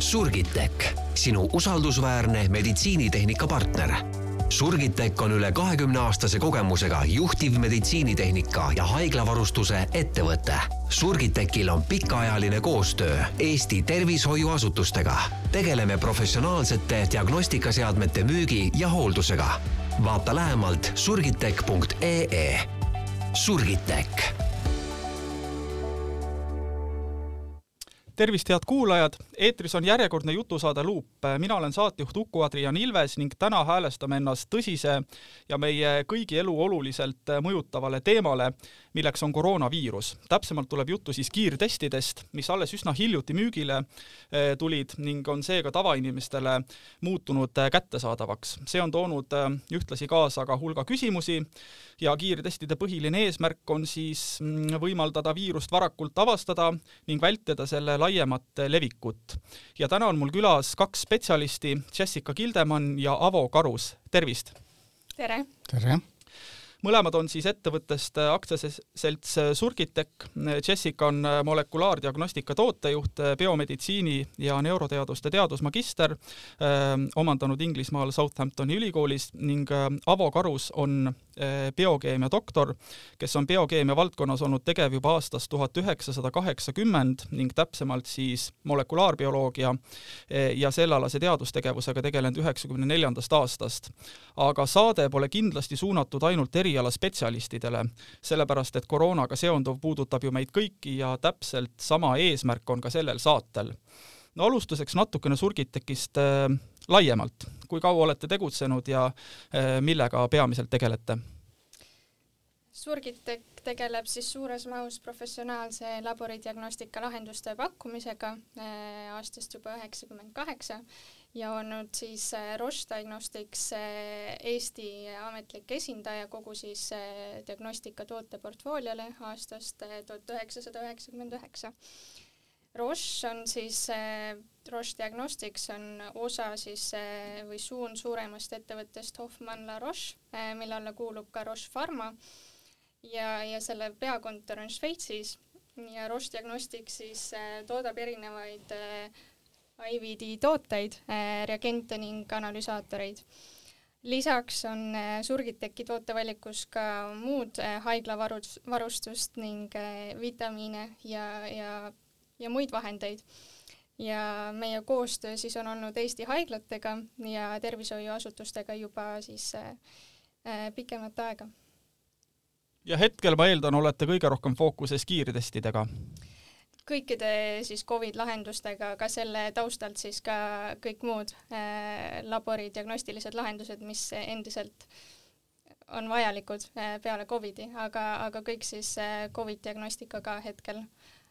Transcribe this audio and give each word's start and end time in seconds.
Surgitech, 0.00 0.94
sinu 1.14 1.48
usaldusväärne 1.52 2.48
meditsiinitehnika 2.48 3.46
partner. 3.46 3.92
Surgitech 4.48 5.22
on 5.22 5.32
üle 5.32 5.52
kahekümne 5.52 5.98
aastase 5.98 6.38
kogemusega 6.38 7.02
juhtiv 7.04 7.58
meditsiinitehnika 7.60 8.70
ja 8.76 8.84
haiglavarustuse 8.84 9.84
ettevõte. 9.92 10.56
Surgitechil 10.88 11.68
on 11.68 11.82
pikaajaline 11.82 12.60
koostöö 12.60 13.18
Eesti 13.38 13.82
tervishoiuasutustega. 13.82 15.16
tegeleme 15.52 15.98
professionaalsete 15.98 17.06
diagnostikaseadmete 17.12 18.24
müügi 18.24 18.70
ja 18.76 18.88
hooldusega. 18.88 19.60
vaata 20.04 20.34
lähemalt 20.34 20.92
surgitech.ee. 20.94 22.60
Surgitech 23.32 24.39
tervist, 28.20 28.50
head 28.52 28.66
kuulajad, 28.66 29.14
eetris 29.38 29.74
on 29.74 29.84
järjekordne 29.84 30.32
jutusaade 30.32 30.82
Luup. 30.82 31.06
mina 31.38 31.56
olen 31.56 31.72
saatejuht 31.72 32.16
Uku-Adrian 32.16 32.76
Ilves 32.76 33.18
ning 33.18 33.32
täna 33.38 33.64
häälestame 33.64 34.16
ennast 34.20 34.50
tõsise 34.54 34.98
ja 35.48 35.58
meie 35.58 36.04
kõigi 36.04 36.36
elu 36.36 36.52
oluliselt 36.62 37.32
mõjutavale 37.40 38.00
teemale, 38.04 38.52
milleks 38.92 39.22
on 39.22 39.32
koroonaviirus. 39.32 40.18
täpsemalt 40.28 40.68
tuleb 40.68 40.88
juttu 40.88 41.12
siis 41.12 41.30
kiirtestidest, 41.30 42.24
mis 42.32 42.50
alles 42.50 42.74
üsna 42.74 42.92
hiljuti 42.92 43.34
müügile 43.34 43.78
eh, 44.32 44.56
tulid 44.58 44.90
ning 44.98 45.28
on 45.28 45.42
seega 45.42 45.72
tavainimestele 45.72 46.60
muutunud 47.00 47.58
eh, 47.58 47.70
kättesaadavaks. 47.70 48.58
see 48.66 48.82
on 48.82 48.90
toonud 48.90 49.32
eh, 49.32 49.48
ühtlasi 49.80 50.06
kaasa 50.06 50.46
ka 50.46 50.58
hulga 50.58 50.84
küsimusi 50.84 51.40
ja 52.00 52.14
kiirtestide 52.16 52.76
põhiline 52.80 53.24
eesmärk 53.26 53.70
on 53.74 53.86
siis 53.88 54.40
mm, 54.44 54.78
võimaldada 54.82 55.34
viirust 55.36 55.72
varakult 55.72 56.18
avastada 56.18 56.70
ning 57.10 57.22
vältida 57.22 57.66
selle 57.68 57.96
laiemat 58.00 58.64
levikut. 58.68 59.36
ja 59.78 59.88
täna 59.88 60.08
on 60.10 60.18
mul 60.18 60.32
külas 60.34 60.74
kaks 60.76 61.06
spetsialisti, 61.06 61.76
Jessica 61.98 62.34
Kildemann 62.34 62.98
ja 62.98 63.16
Avo 63.20 63.48
Karus, 63.48 63.94
tervist! 64.10 64.54
tere! 65.16 65.44
tere! 65.70 66.00
Mõlemad 66.86 67.14
on 67.18 67.28
siis 67.28 67.46
ettevõttest 67.50 68.18
aktsiaselts 68.22 69.34
Surgitech. 69.58 70.28
Jessica 70.66 71.08
on 71.10 71.22
molekulaardiagnostika 71.44 72.54
tootejuht, 72.54 73.22
biomeditsiini 73.38 74.16
ja 74.38 74.60
neuroteaduste 74.62 75.30
teadusmagister, 75.30 76.16
omandanud 77.16 77.60
Inglismaal 77.60 78.12
Southamptoni 78.12 78.78
ülikoolis 78.80 79.30
ning 79.34 79.68
Avo 80.06 80.30
Karus 80.30 80.70
on 80.76 81.12
biokeemia 81.76 82.28
doktor, 82.32 82.74
kes 83.18 83.36
on 83.36 83.46
biokeemia 83.46 83.96
valdkonnas 83.96 84.42
olnud 84.42 84.64
tegev 84.64 84.92
juba 84.92 85.14
aastast 85.16 85.50
tuhat 85.50 85.76
üheksasada 85.76 86.30
kaheksakümmend 86.30 87.26
ning 87.30 87.52
täpsemalt 87.54 88.06
siis 88.06 88.50
molekulaarbioloogia 88.64 89.74
ja 90.56 90.70
sellealase 90.70 91.20
teadustegevusega 91.20 92.02
tegelenud 92.02 92.42
üheksakümne 92.42 92.86
neljandast 92.86 93.32
aastast. 93.32 93.90
aga 94.36 94.66
saade 94.66 95.08
pole 95.10 95.28
kindlasti 95.28 95.76
suunatud 95.76 96.22
ainult 96.22 96.56
eri 96.56 96.69
erialaspetsialistidele, 96.70 97.84
sellepärast 98.22 98.76
et 98.76 98.86
koroonaga 98.86 99.36
seonduv 99.36 99.80
puudutab 99.80 100.24
ju 100.24 100.32
meid 100.34 100.52
kõiki 100.54 100.96
ja 101.00 101.16
täpselt 101.20 101.74
sama 101.80 102.14
eesmärk 102.18 102.70
on 102.70 102.80
ka 102.80 102.90
sellel 102.90 103.18
saatel. 103.18 103.74
no 104.34 104.44
alustuseks 104.44 104.94
natukene 104.94 105.36
Surgitekist 105.36 106.18
äh, 106.18 106.48
laiemalt, 106.88 107.48
kui 107.68 107.80
kaua 107.80 108.04
olete 108.04 108.28
tegutsenud 108.28 108.88
ja 108.88 109.06
äh, 109.06 109.80
millega 109.80 110.28
peamiselt 110.28 110.70
tegelete? 110.70 111.18
Surgitek 112.80 113.60
tegeleb 113.60 114.06
siis 114.08 114.30
suures 114.32 114.64
mahus 114.70 114.96
professionaalse 115.04 115.98
laboridiagnostika 116.00 117.02
lahenduste 117.04 117.52
pakkumisega 117.58 118.30
äh, 118.56 119.08
aastast 119.18 119.52
juba 119.52 119.74
üheksakümmend 119.76 120.32
kaheksa 120.32 120.78
ja 121.36 121.50
olnud 121.58 121.90
siis 121.98 122.30
äh, 122.38 122.54
Roche 122.62 122.86
Diagnostics 122.88 123.66
äh, 123.76 124.38
Eesti 124.52 124.86
ametlik 125.26 125.74
esindaja 125.76 126.30
kogu 126.32 126.54
siis 126.56 126.86
diagnostika 127.50 128.06
tooteportfooliole 128.08 129.10
aastast 129.28 129.84
tuhat 130.08 130.32
üheksasada 130.38 130.84
üheksakümmend 130.86 131.36
üheksa. 131.36 131.74
Roche 132.80 133.28
on 133.28 133.42
siis, 133.50 133.82
Roche 134.72 134.96
Diagnostics 135.02 135.66
on 135.74 135.84
osa 136.14 136.52
siis 136.56 136.86
või 137.50 137.58
suund 137.60 137.98
suuremast 138.00 138.54
ettevõttest 138.56 139.18
Hoffmann 139.20 139.66
La 139.66 139.80
Roche, 139.82 140.16
mille 140.56 140.78
alla 140.78 140.94
kuulub 140.94 141.28
ka 141.34 141.44
Roche 141.44 141.68
Pharma 141.74 142.12
ja, 143.02 143.44
ja 143.44 143.60
selle 143.60 143.92
peakontor 144.00 144.60
on 144.60 144.70
Šveitsis 144.70 145.38
ja 145.94 146.08
Roche 146.08 146.32
Diagnostics 146.32 146.96
siis 146.96 147.30
toodab 147.66 147.98
erinevaid 147.98 148.72
äh, 148.76 149.20
IVD 149.88 150.36
tooteid, 150.40 150.98
äh, 151.08 151.46
reagente 151.48 151.98
ning 151.98 152.28
analüsaatoreid. 152.32 153.22
lisaks 154.02 154.64
on 154.64 154.94
äh, 154.96 155.22
Surgiteki 155.22 155.84
tootevalikus 155.84 156.66
ka 156.72 157.12
muud 157.14 157.58
äh, 157.60 157.80
haiglavarus, 157.84 158.58
varustust 158.66 159.36
ning 159.36 159.72
vitamiine 160.20 160.96
ja, 161.04 161.46
ja, 161.48 161.92
ja 162.38 162.50
muid 162.50 162.72
vahendeid. 162.72 163.20
ja 163.98 164.52
meie 164.52 164.82
koostöö 164.82 165.36
siis 165.36 165.56
on 165.56 165.66
olnud 165.66 165.96
Eesti 165.96 166.24
haiglatega 166.24 166.98
ja 167.18 167.60
tervishoiuasutustega 167.60 168.74
juba 168.74 169.20
siis 169.20 169.52
pikemat 170.74 171.18
aega. 171.18 171.48
Ja 172.84 172.96
hetkel 173.00 173.36
ma 173.36 173.48
eeldan, 173.50 173.74
olete 173.74 174.08
kõige 174.08 174.30
rohkem 174.32 174.56
fookuses 174.56 175.04
kiirtestidega. 175.08 175.86
Kõikide 176.90 177.30
siis 177.66 177.84
Covid 177.86 178.16
lahendustega, 178.18 178.94
ka 178.98 179.08
selle 179.12 179.50
taustalt 179.54 180.00
siis 180.00 180.18
ka 180.24 180.74
kõik 180.82 181.04
muud 181.06 181.34
äh, 181.52 182.20
labori 182.26 182.70
diagnostilised 182.74 183.36
lahendused, 183.38 183.84
mis 183.86 184.08
endiselt 184.16 184.88
on 185.94 186.08
vajalikud 186.10 186.64
äh, 186.74 186.96
peale 187.02 187.26
Covidi, 187.30 187.68
aga, 187.78 188.24
aga 188.26 188.42
kõik 188.46 188.64
siis 188.66 188.96
äh, 188.98 189.28
Covid 189.36 189.62
diagnostikaga 189.64 190.40
hetkel 190.44 190.82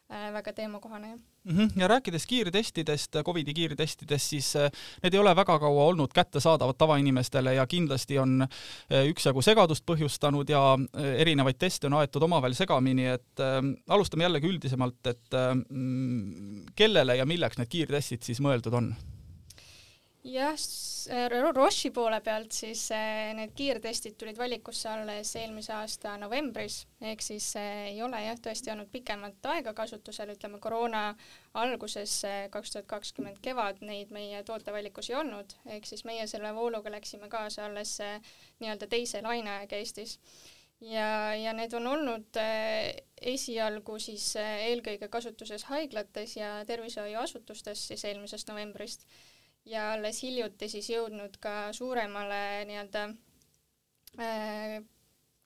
väga 0.09 0.53
teemakohane, 0.53 1.09
jah. 1.09 1.19
-hmm. 1.45 1.71
ja 1.75 1.87
rääkides 1.87 2.25
kiirtestidest, 2.27 3.15
Covidi 3.25 3.53
kiirtestidest, 3.53 4.29
siis 4.29 4.55
äh, 4.55 4.71
need 5.03 5.13
ei 5.13 5.19
ole 5.19 5.35
väga 5.35 5.59
kaua 5.59 5.83
olnud 5.83 6.13
kättesaadavad 6.13 6.75
tavainimestele 6.77 7.53
ja 7.53 7.67
kindlasti 7.67 8.19
on 8.19 8.41
äh, 8.41 9.05
üksjagu 9.09 9.41
segadust 9.41 9.85
põhjustanud 9.85 10.49
ja 10.49 10.73
äh, 10.73 11.21
erinevaid 11.21 11.59
teste 11.59 11.87
on 11.87 11.93
aetud 11.93 12.23
omavahel 12.23 12.53
segamini, 12.53 13.05
et 13.05 13.39
äh, 13.39 13.61
alustame 13.87 14.23
jällegi 14.23 14.47
üldisemalt, 14.47 15.07
et 15.07 15.33
äh, 15.33 15.53
kellele 16.75 17.15
ja 17.15 17.25
milleks 17.25 17.57
need 17.57 17.69
kiirtestid 17.69 18.23
siis 18.23 18.41
mõeldud 18.41 18.73
on? 18.73 18.93
Jah, 20.29 20.55
Roche'i 21.55 21.91
poole 21.93 22.19
pealt 22.21 22.53
siis 22.53 22.83
eh, 22.95 23.31
need 23.37 23.53
kiirtestid 23.57 24.17
tulid 24.19 24.37
valikusse 24.37 24.89
alles 24.91 25.31
eelmise 25.39 25.73
aasta 25.73 26.15
novembris, 26.21 26.83
ehk 27.01 27.23
siis 27.23 27.47
eh, 27.59 27.89
ei 27.93 28.01
ole 28.05 28.19
jah, 28.23 28.37
tõesti 28.45 28.73
olnud 28.73 28.91
pikemat 28.93 29.49
aega 29.53 29.73
kasutusel, 29.77 30.33
ütleme 30.35 30.59
koroona 30.61 31.03
alguses 31.61 32.19
kaks 32.53 32.75
tuhat 32.75 32.89
kakskümmend 32.93 33.41
kevad 33.41 33.81
neid 33.85 34.13
meie 34.15 34.43
tootevalikus 34.47 35.09
ei 35.09 35.17
olnud, 35.19 35.57
ehk 35.77 35.89
siis 35.89 36.05
meie 36.05 36.27
selle 36.27 36.53
vooluga 36.55 36.93
läksime 36.93 37.29
kaasa 37.31 37.65
alles 37.65 37.97
nii-öelda 38.59 38.87
teise 38.89 39.23
laineaega 39.25 39.79
Eestis. 39.79 40.19
Ja, 40.79 41.35
ja 41.35 41.51
need 41.51 41.73
on 41.75 41.89
olnud 41.91 42.37
esialgu 43.19 43.97
siis 43.99 44.29
eelkõige 44.39 45.09
kasutuses 45.11 45.65
haiglates 45.67 46.37
ja 46.37 46.53
tervishoiuasutustes 46.69 47.81
siis 47.89 48.05
eelmisest 48.07 48.47
novembrist 48.47 49.03
ja 49.69 49.91
alles 49.93 50.23
hiljuti 50.23 50.69
siis 50.71 50.89
jõudnud 50.89 51.37
ka 51.41 51.71
suuremale 51.75 52.65
nii-öelda 52.69 53.03
äh, 54.19 54.79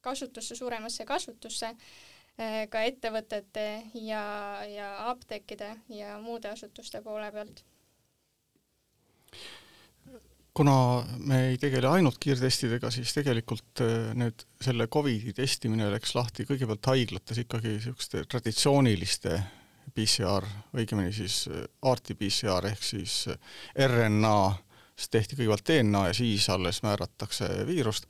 kasutusse, 0.04 0.56
suuremasse 0.56 1.06
kasutusse 1.08 1.74
äh, 1.74 2.64
ka 2.72 2.84
ettevõtete 2.88 3.68
ja, 4.00 4.24
ja 4.70 4.94
apteekide 5.12 5.76
ja 5.94 6.18
muude 6.24 6.52
asutuste 6.54 7.02
poole 7.04 7.32
pealt. 7.36 7.64
kuna 10.54 10.76
me 11.18 11.40
ei 11.50 11.58
tegele 11.58 11.90
ainult 11.90 12.20
kiirtestidega, 12.22 12.92
siis 12.94 13.14
tegelikult 13.16 13.82
äh, 13.82 14.14
nüüd 14.18 14.46
selle 14.62 14.88
Covidi 14.88 15.34
testimine 15.34 15.90
läks 15.92 16.14
lahti 16.16 16.46
kõigepealt 16.46 16.94
haiglates 16.94 17.44
ikkagi 17.44 17.78
niisuguste 17.78 18.24
traditsiooniliste 18.30 19.42
PCR, 19.96 20.46
õigemini 20.76 21.14
siis 21.14 21.48
äh, 21.52 21.66
RT-PCR 21.94 22.70
ehk 22.72 22.84
siis 22.86 23.28
äh, 23.32 23.40
RNA, 23.88 24.38
siis 24.96 25.10
tehti 25.14 25.38
kõigepealt 25.38 25.66
DNA 25.70 26.06
ja 26.10 26.18
siis 26.18 26.50
alles 26.50 26.84
määratakse 26.84 27.50
viirust. 27.68 28.08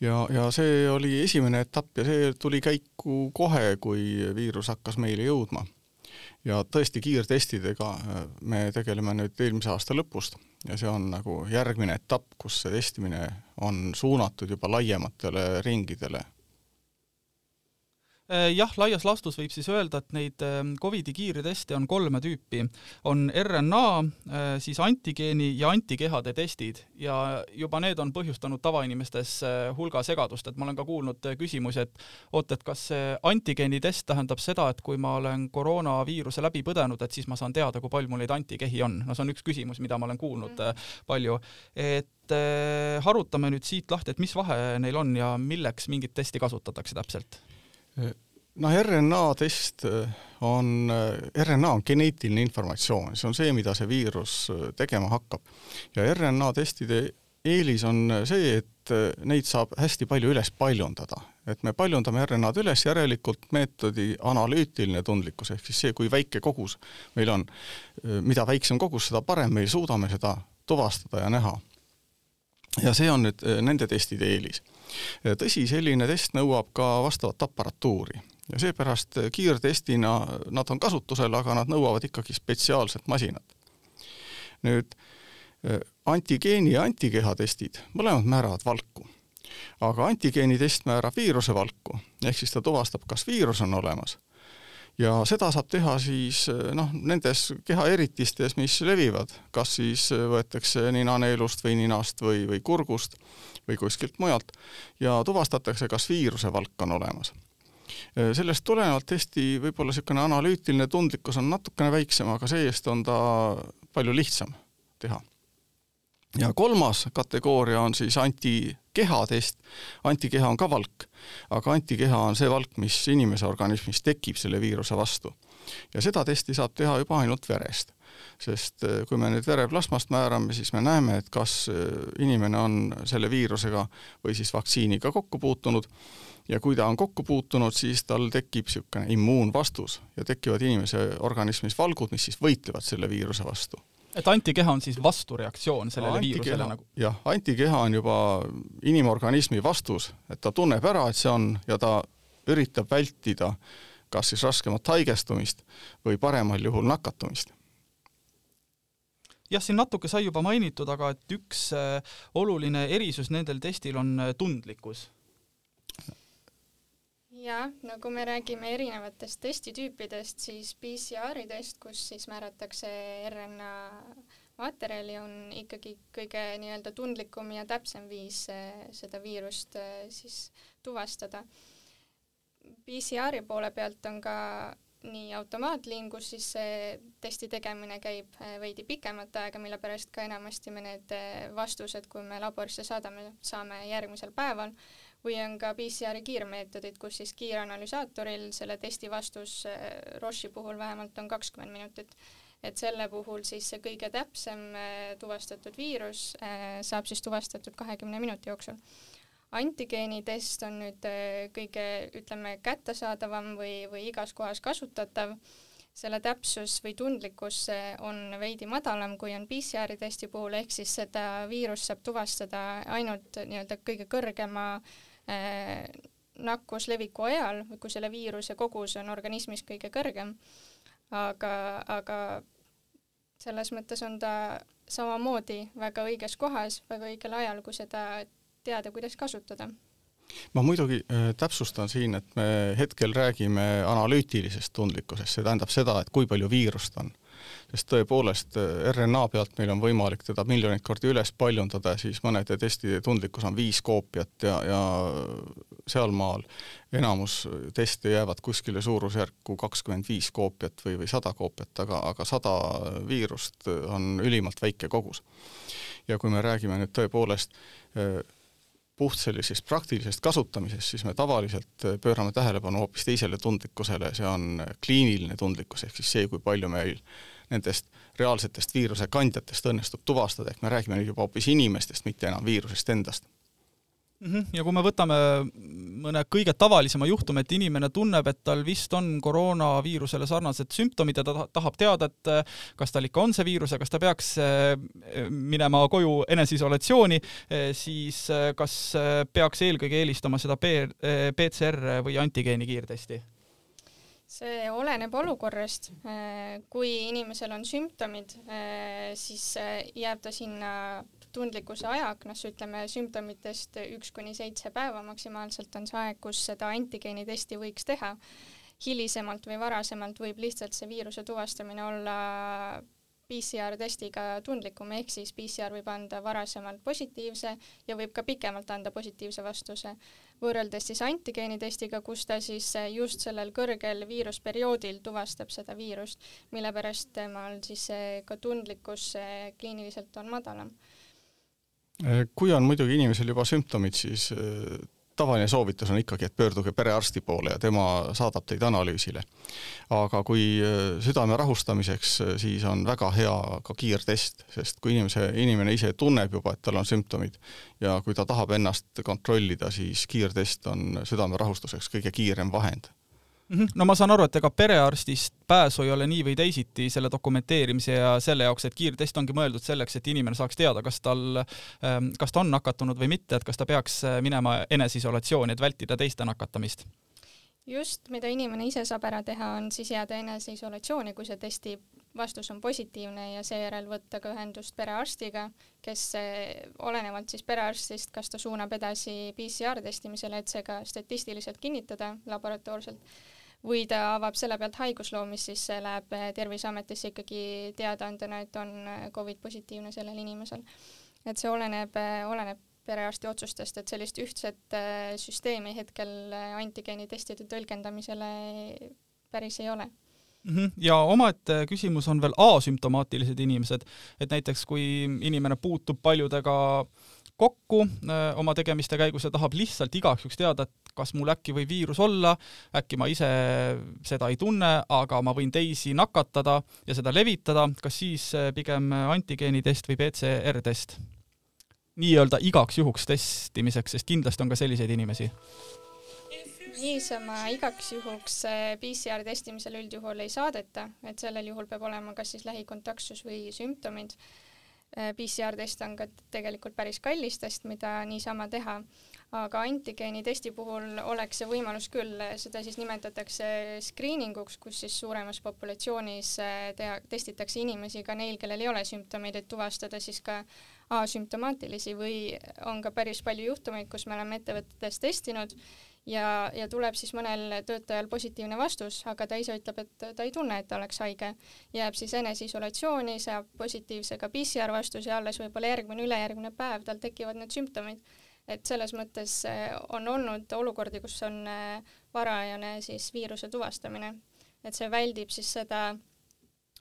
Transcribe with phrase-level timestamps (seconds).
[0.00, 5.26] ja, ja see oli esimene etapp ja see tuli käiku kohe, kui viirus hakkas meile
[5.26, 5.66] jõudma.
[6.44, 10.38] ja tõesti, kiirtestidega äh, me tegeleme nüüd eelmise aasta lõpust
[10.68, 13.26] ja see on nagu järgmine etapp, kus see testimine
[13.60, 16.22] on suunatud juba laiematele ringidele
[18.28, 22.62] jah, laias laastus võib siis öelda, et neid ähm, Covidi kiirteste on kolme tüüpi.
[23.04, 29.76] on RNA, äh, siis antigeeni ja antikehade testid ja juba need on põhjustanud tavainimestes äh,
[29.76, 34.06] hulga segadust, et ma olen ka kuulnud küsimusi, et oot, et kas see antigeeni test
[34.08, 37.92] tähendab seda, et kui ma olen koroonaviiruse läbi põdenud, et siis ma saan teada, kui
[37.92, 39.02] palju mul neid antikehi on.
[39.04, 40.86] no see on üks küsimus, mida ma olen kuulnud mm.
[41.06, 41.38] palju.
[41.76, 42.08] et
[43.04, 47.44] harutame nüüd siit lahti, et mis vahe neil on ja milleks mingit testi kasutatakse täpselt
[48.54, 50.08] noh, RNA test äh,
[50.40, 55.42] on, äh, RNA on geneetiline informatsioon, see on see, mida see viirus äh, tegema hakkab.
[55.96, 57.02] ja RNA testide
[57.44, 58.92] eelis on see, et
[59.24, 61.20] neid saab hästi palju üles paljundada.
[61.46, 66.78] et me paljundame RNA-d üles, järelikult meetodi analüütiline tundlikkus, ehk siis see, kui väike kogus
[67.16, 67.44] meil on,
[68.24, 71.52] mida väiksem kogus, seda parem me suudame seda tuvastada ja näha.
[72.82, 74.62] ja see on nüüd nende testide eelis.
[75.40, 78.20] Tõsi, selline test nõuab ka vastavat aparatuuri
[78.52, 80.14] ja seepärast kiirtestina
[80.50, 83.44] nad on kasutusel, aga nad nõuavad ikkagi spetsiaalset masinat.
[84.64, 84.94] nüüd
[86.06, 89.08] antigeeni ja antikeha testid, mõlemad määravad valku.
[89.80, 94.18] aga antigeeni test määrab viiruse valku, ehk siis ta tuvastab, kas viirus on olemas.
[94.98, 101.64] Ja seda saab teha siis eh, noh, nendes kehaeritistes, mis levivad, kas siis võetakse ninaneelust
[101.64, 103.18] või ninast või, või kurgust
[103.68, 104.52] või kuskilt mujalt
[105.00, 107.32] ja tuvastatakse, kas viiruse valk on olemas
[108.14, 113.16] Äh, sellest tulenevalt tõesti võib-olla niisugune analüütiline tundlikkus on natukene väiksem, aga see-eest on ta
[113.94, 114.54] palju lihtsam
[115.02, 115.20] teha.
[116.38, 119.58] Ja kolmas kategooria on siis antikehatest.
[120.04, 121.08] antikeha on ka valk,
[121.50, 125.34] aga antikeha on see valk, mis inimese organismis tekib selle viiruse vastu.
[125.94, 127.94] ja seda testi saab teha juba ainult verest
[128.38, 131.88] sest äh, kui me nüüd vereplasmast määrame, siis me näeme, et kas äh,
[132.18, 132.76] inimene on
[133.08, 133.86] selle viirusega
[134.24, 135.88] või siis vaktsiiniga kokku puutunud
[136.48, 141.78] ja kui ta on kokku puutunud, siis tal tekib niisugune immuunvastus ja tekivad inimese organismis
[141.78, 143.80] valgud, mis siis võitlevad selle viiruse vastu.
[144.14, 146.86] Et antikeha on siis vastureaktsioon sellele antikeha, viirusele nagu?
[146.96, 148.18] jah, antikeha on juba
[148.82, 151.96] inimorganismi vastus, et ta tunneb ära, et see on ja ta
[152.50, 153.54] üritab vältida
[154.14, 155.64] kas siis raskemat haigestumist
[156.06, 157.54] või paremal juhul nakatumist
[159.50, 164.14] jah, siin natuke sai juba mainitud, aga et üks äh, oluline erisus nendel testil on
[164.20, 165.08] äh, tundlikkus
[167.44, 172.88] jah, no kui me räägime erinevatest testitüüpidest, siis PCR-i test, kus siis määratakse
[173.30, 173.72] RNA
[174.60, 180.48] materjali, on ikkagi kõige nii-öelda tundlikum ja täpsem viis eh, seda viirust eh, siis
[180.84, 181.42] tuvastada.
[182.86, 184.36] PCR-i poole pealt on ka
[185.04, 186.76] nii automaatliin, kus siis see
[187.20, 191.16] testi tegemine käib eh, veidi pikemat aega, mille pärast ka enamasti me need
[191.56, 194.72] vastused, kui me laborisse saadame, saame järgmisel päeval
[195.24, 199.84] või on ka PCR-i kiirmeetodid, kus siis kiiranalüsaatoril selle testi vastus äh,
[200.22, 202.16] Roche'i puhul vähemalt on kakskümmend minutit.
[202.64, 208.20] et selle puhul siis see kõige täpsem äh, tuvastatud viirus äh, saab siis tuvastatud kahekümne
[208.20, 208.74] minuti jooksul.
[209.52, 211.04] antigeenitest on nüüd
[211.54, 211.84] kõige,
[212.18, 215.36] ütleme, kättesaadavam või, või igas kohas kasutatav
[215.94, 217.68] selle täpsus või tundlikkus
[218.02, 223.38] on veidi madalam, kui on PCR-i testi puhul, ehk siis seda viirust saab tuvastada ainult
[223.46, 224.98] nii-öelda kõige kõrgema äh,
[226.44, 230.34] nakkusleviku ajal, kui selle viiruse kogus on organismis kõige kõrgem.
[231.14, 231.54] aga,
[231.86, 232.42] aga
[233.38, 238.24] selles mõttes on ta samamoodi väga õiges kohas, väga õigel ajal, kui seda
[238.64, 239.68] teada, kuidas kasutada.
[240.56, 242.46] Ma muidugi äh, täpsustan siin, et me
[242.78, 247.12] hetkel räägime analüütilisest tundlikkusest, see tähendab seda, et kui palju viirust on
[247.70, 252.58] sest tõepoolest eh, RNA pealt meil on võimalik teda miljoneid kordi üles paljundada, siis mõnede
[252.60, 254.80] testide tundlikkus on viis koopiat ja, ja
[255.90, 256.44] sealmaal
[256.94, 257.42] enamus
[257.74, 262.54] teste jäävad kuskile suurusjärku kakskümmend viis koopiat või, või sada koopiat, aga, aga sada
[263.08, 265.22] viirust on ülimalt väike kogus.
[266.08, 267.54] ja kui me räägime nüüd tõepoolest
[267.96, 268.22] eh,
[268.96, 275.36] puht sellisest praktilisest kasutamisest, siis me tavaliselt pöörame tähelepanu hoopis teisele tundlikkusele, see on kliiniline
[275.38, 277.00] tundlikkus, ehk siis see, kui palju meil
[277.50, 282.44] nendest reaalsetest viiruse kandjatest õnnestub tuvastada, ehk me räägime nüüd juba hoopis inimestest, mitte enam
[282.44, 283.24] viirusest endast.
[284.24, 284.46] -hmm.
[284.52, 285.16] ja kui me võtame
[286.04, 291.26] mõne kõige tavalisema juhtumi, et inimene tunneb, et tal vist on koroonaviirusele sarnased sümptomid ja
[291.26, 294.34] ta tahab teada, et eh, kas tal ikka on see viirus ja kas ta peaks
[294.42, 294.74] eh,
[295.30, 297.20] minema koju eneseisolatsiooni,
[297.50, 298.24] eh, siis
[298.56, 298.74] kas
[299.32, 303.20] peaks eelkõige eelistama seda PCR või antigeeni kiirtesti?
[304.34, 305.90] See oleneb olukorrast.
[306.70, 308.34] kui inimesel on sümptomid,
[309.18, 309.44] siis
[309.94, 310.72] jääb ta sinna
[311.34, 317.60] tundlikkuse ajaaknas, ütleme sümptomitest üks kuni seitse päeva maksimaalselt on see aeg, kus seda antigeenitesti
[317.60, 318.16] võiks teha.
[318.84, 322.16] hilisemalt või varasemalt võib lihtsalt see viiruse tuvastamine olla
[323.30, 327.54] PCR-testiga tundlikum, ehk siis PCR võib anda varasemalt positiivse
[327.88, 329.94] ja võib ka pikemalt anda positiivse vastuse,
[330.42, 336.20] võrreldes siis antigeenitestiga, kus ta siis just sellel kõrgel viirusperioodil tuvastab seda viirust,
[336.52, 337.88] mille pärast temal siis
[338.24, 339.12] ka tundlikkus
[339.60, 340.74] kliiniliselt on madalam.
[342.34, 344.32] kui on muidugi inimesel juba sümptomid, siis
[345.16, 349.22] tavaline soovitus on ikkagi, et pöörduge perearsti poole ja tema saadab teid analüüsile.
[349.90, 355.30] aga kui äh, südame rahustamiseks, äh, siis on väga hea ka kiirtest, sest kui inimese,
[355.34, 357.38] inimene ise tunneb juba, et tal on sümptomid
[357.80, 362.90] ja kui ta tahab ennast kontrollida, siis kiirtest on südame rahustuseks kõige kiirem vahend.
[363.48, 367.96] No ma saan aru, et ega perearstist pääsu ei ole nii või teisiti selle dokumenteerimise
[367.98, 371.42] ja selle jaoks, et kiirtest ongi mõeldud selleks, et inimene saaks teada, kas tal,
[371.84, 375.60] ähm, kas ta on nakatunud või mitte, et kas ta peaks äh, minema eneseisolatsiooni, et
[375.60, 376.86] vältida teiste nakatamist.
[377.66, 381.78] Just, mida inimene ise saab ära teha, on siis jääda eneseisolatsiooni, kui see testi
[382.16, 385.46] vastus on positiivne ja seejärel võtta ka ühendust perearstiga,
[385.84, 391.60] kes äh, olenevalt siis perearstist, kas ta suunab edasi PCR testimisele, et see ka statistiliselt
[391.60, 393.00] kinnitada laboratoorselt
[393.64, 398.74] või ta avab selle pealt haigusloom, mis siis läheb Terviseametisse ikkagi teadaandena, et on
[399.14, 400.62] Covid positiivne sellel inimesel.
[401.24, 401.94] et see oleneb,
[402.28, 404.76] oleneb perearsti otsustest, et sellist ühtset
[405.16, 408.28] süsteemi hetkel antigeenitestide tõlgendamisele
[409.32, 409.88] päris ei ole.
[410.80, 413.84] Ja omaette küsimus on veel asümptomaatilised inimesed,
[414.20, 416.56] et näiteks kui inimene puutub paljudega
[417.36, 421.32] kokku öö, äh, oma tegemiste käigus ja tahab lihtsalt igaks juhuks teada, et kas mul
[421.32, 422.36] äkki võib viirus olla,
[422.76, 423.26] äkki ma ise
[424.06, 428.92] seda ei tunne, aga ma võin teisi nakatada ja seda levitada, kas siis äh, pigem
[428.92, 430.98] antigeenitest või PCR-test?
[431.94, 435.28] nii-öelda igaks juhuks testimiseks, sest kindlasti on ka selliseid inimesi
[436.80, 442.34] niisama igaks juhuks äh, PCR testimisel üldjuhul ei saadeta, et sellel juhul peab olema kas
[442.34, 444.16] siis lähikontaktsus või sümptomid.
[444.98, 448.80] Äh, PCR test on ka tegelikult päris kallis test, mida niisama teha,
[449.34, 454.98] aga antigeeni testi puhul oleks see võimalus küll, seda siis nimetatakse screening uks, kus siis
[455.00, 456.36] suuremas populatsioonis
[456.78, 460.44] teha, testitakse inimesi ka neil, kellel ei ole sümptomeid, et tuvastada siis ka
[460.94, 462.18] asümptomaatilisi või
[462.70, 465.56] on ka päris palju juhtumeid, kus me oleme ettevõtetes testinud
[466.06, 470.32] ja, ja tuleb siis mõnel töötajal positiivne vastus, aga ta ise ütleb, et ta ei
[470.32, 471.34] tunne, et ta oleks haige.
[471.72, 477.00] jääb siis eneseisolatsiooni, saab positiivse ka PCR vastuse ja alles võib-olla järgmine, ülejärgmine päev tal
[477.02, 478.04] tekivad need sümptomid
[478.48, 484.14] et selles mõttes äh, on olnud olukordi, kus on äh, varajane siis viiruse tuvastamine,
[484.64, 485.94] et see väldib siis seda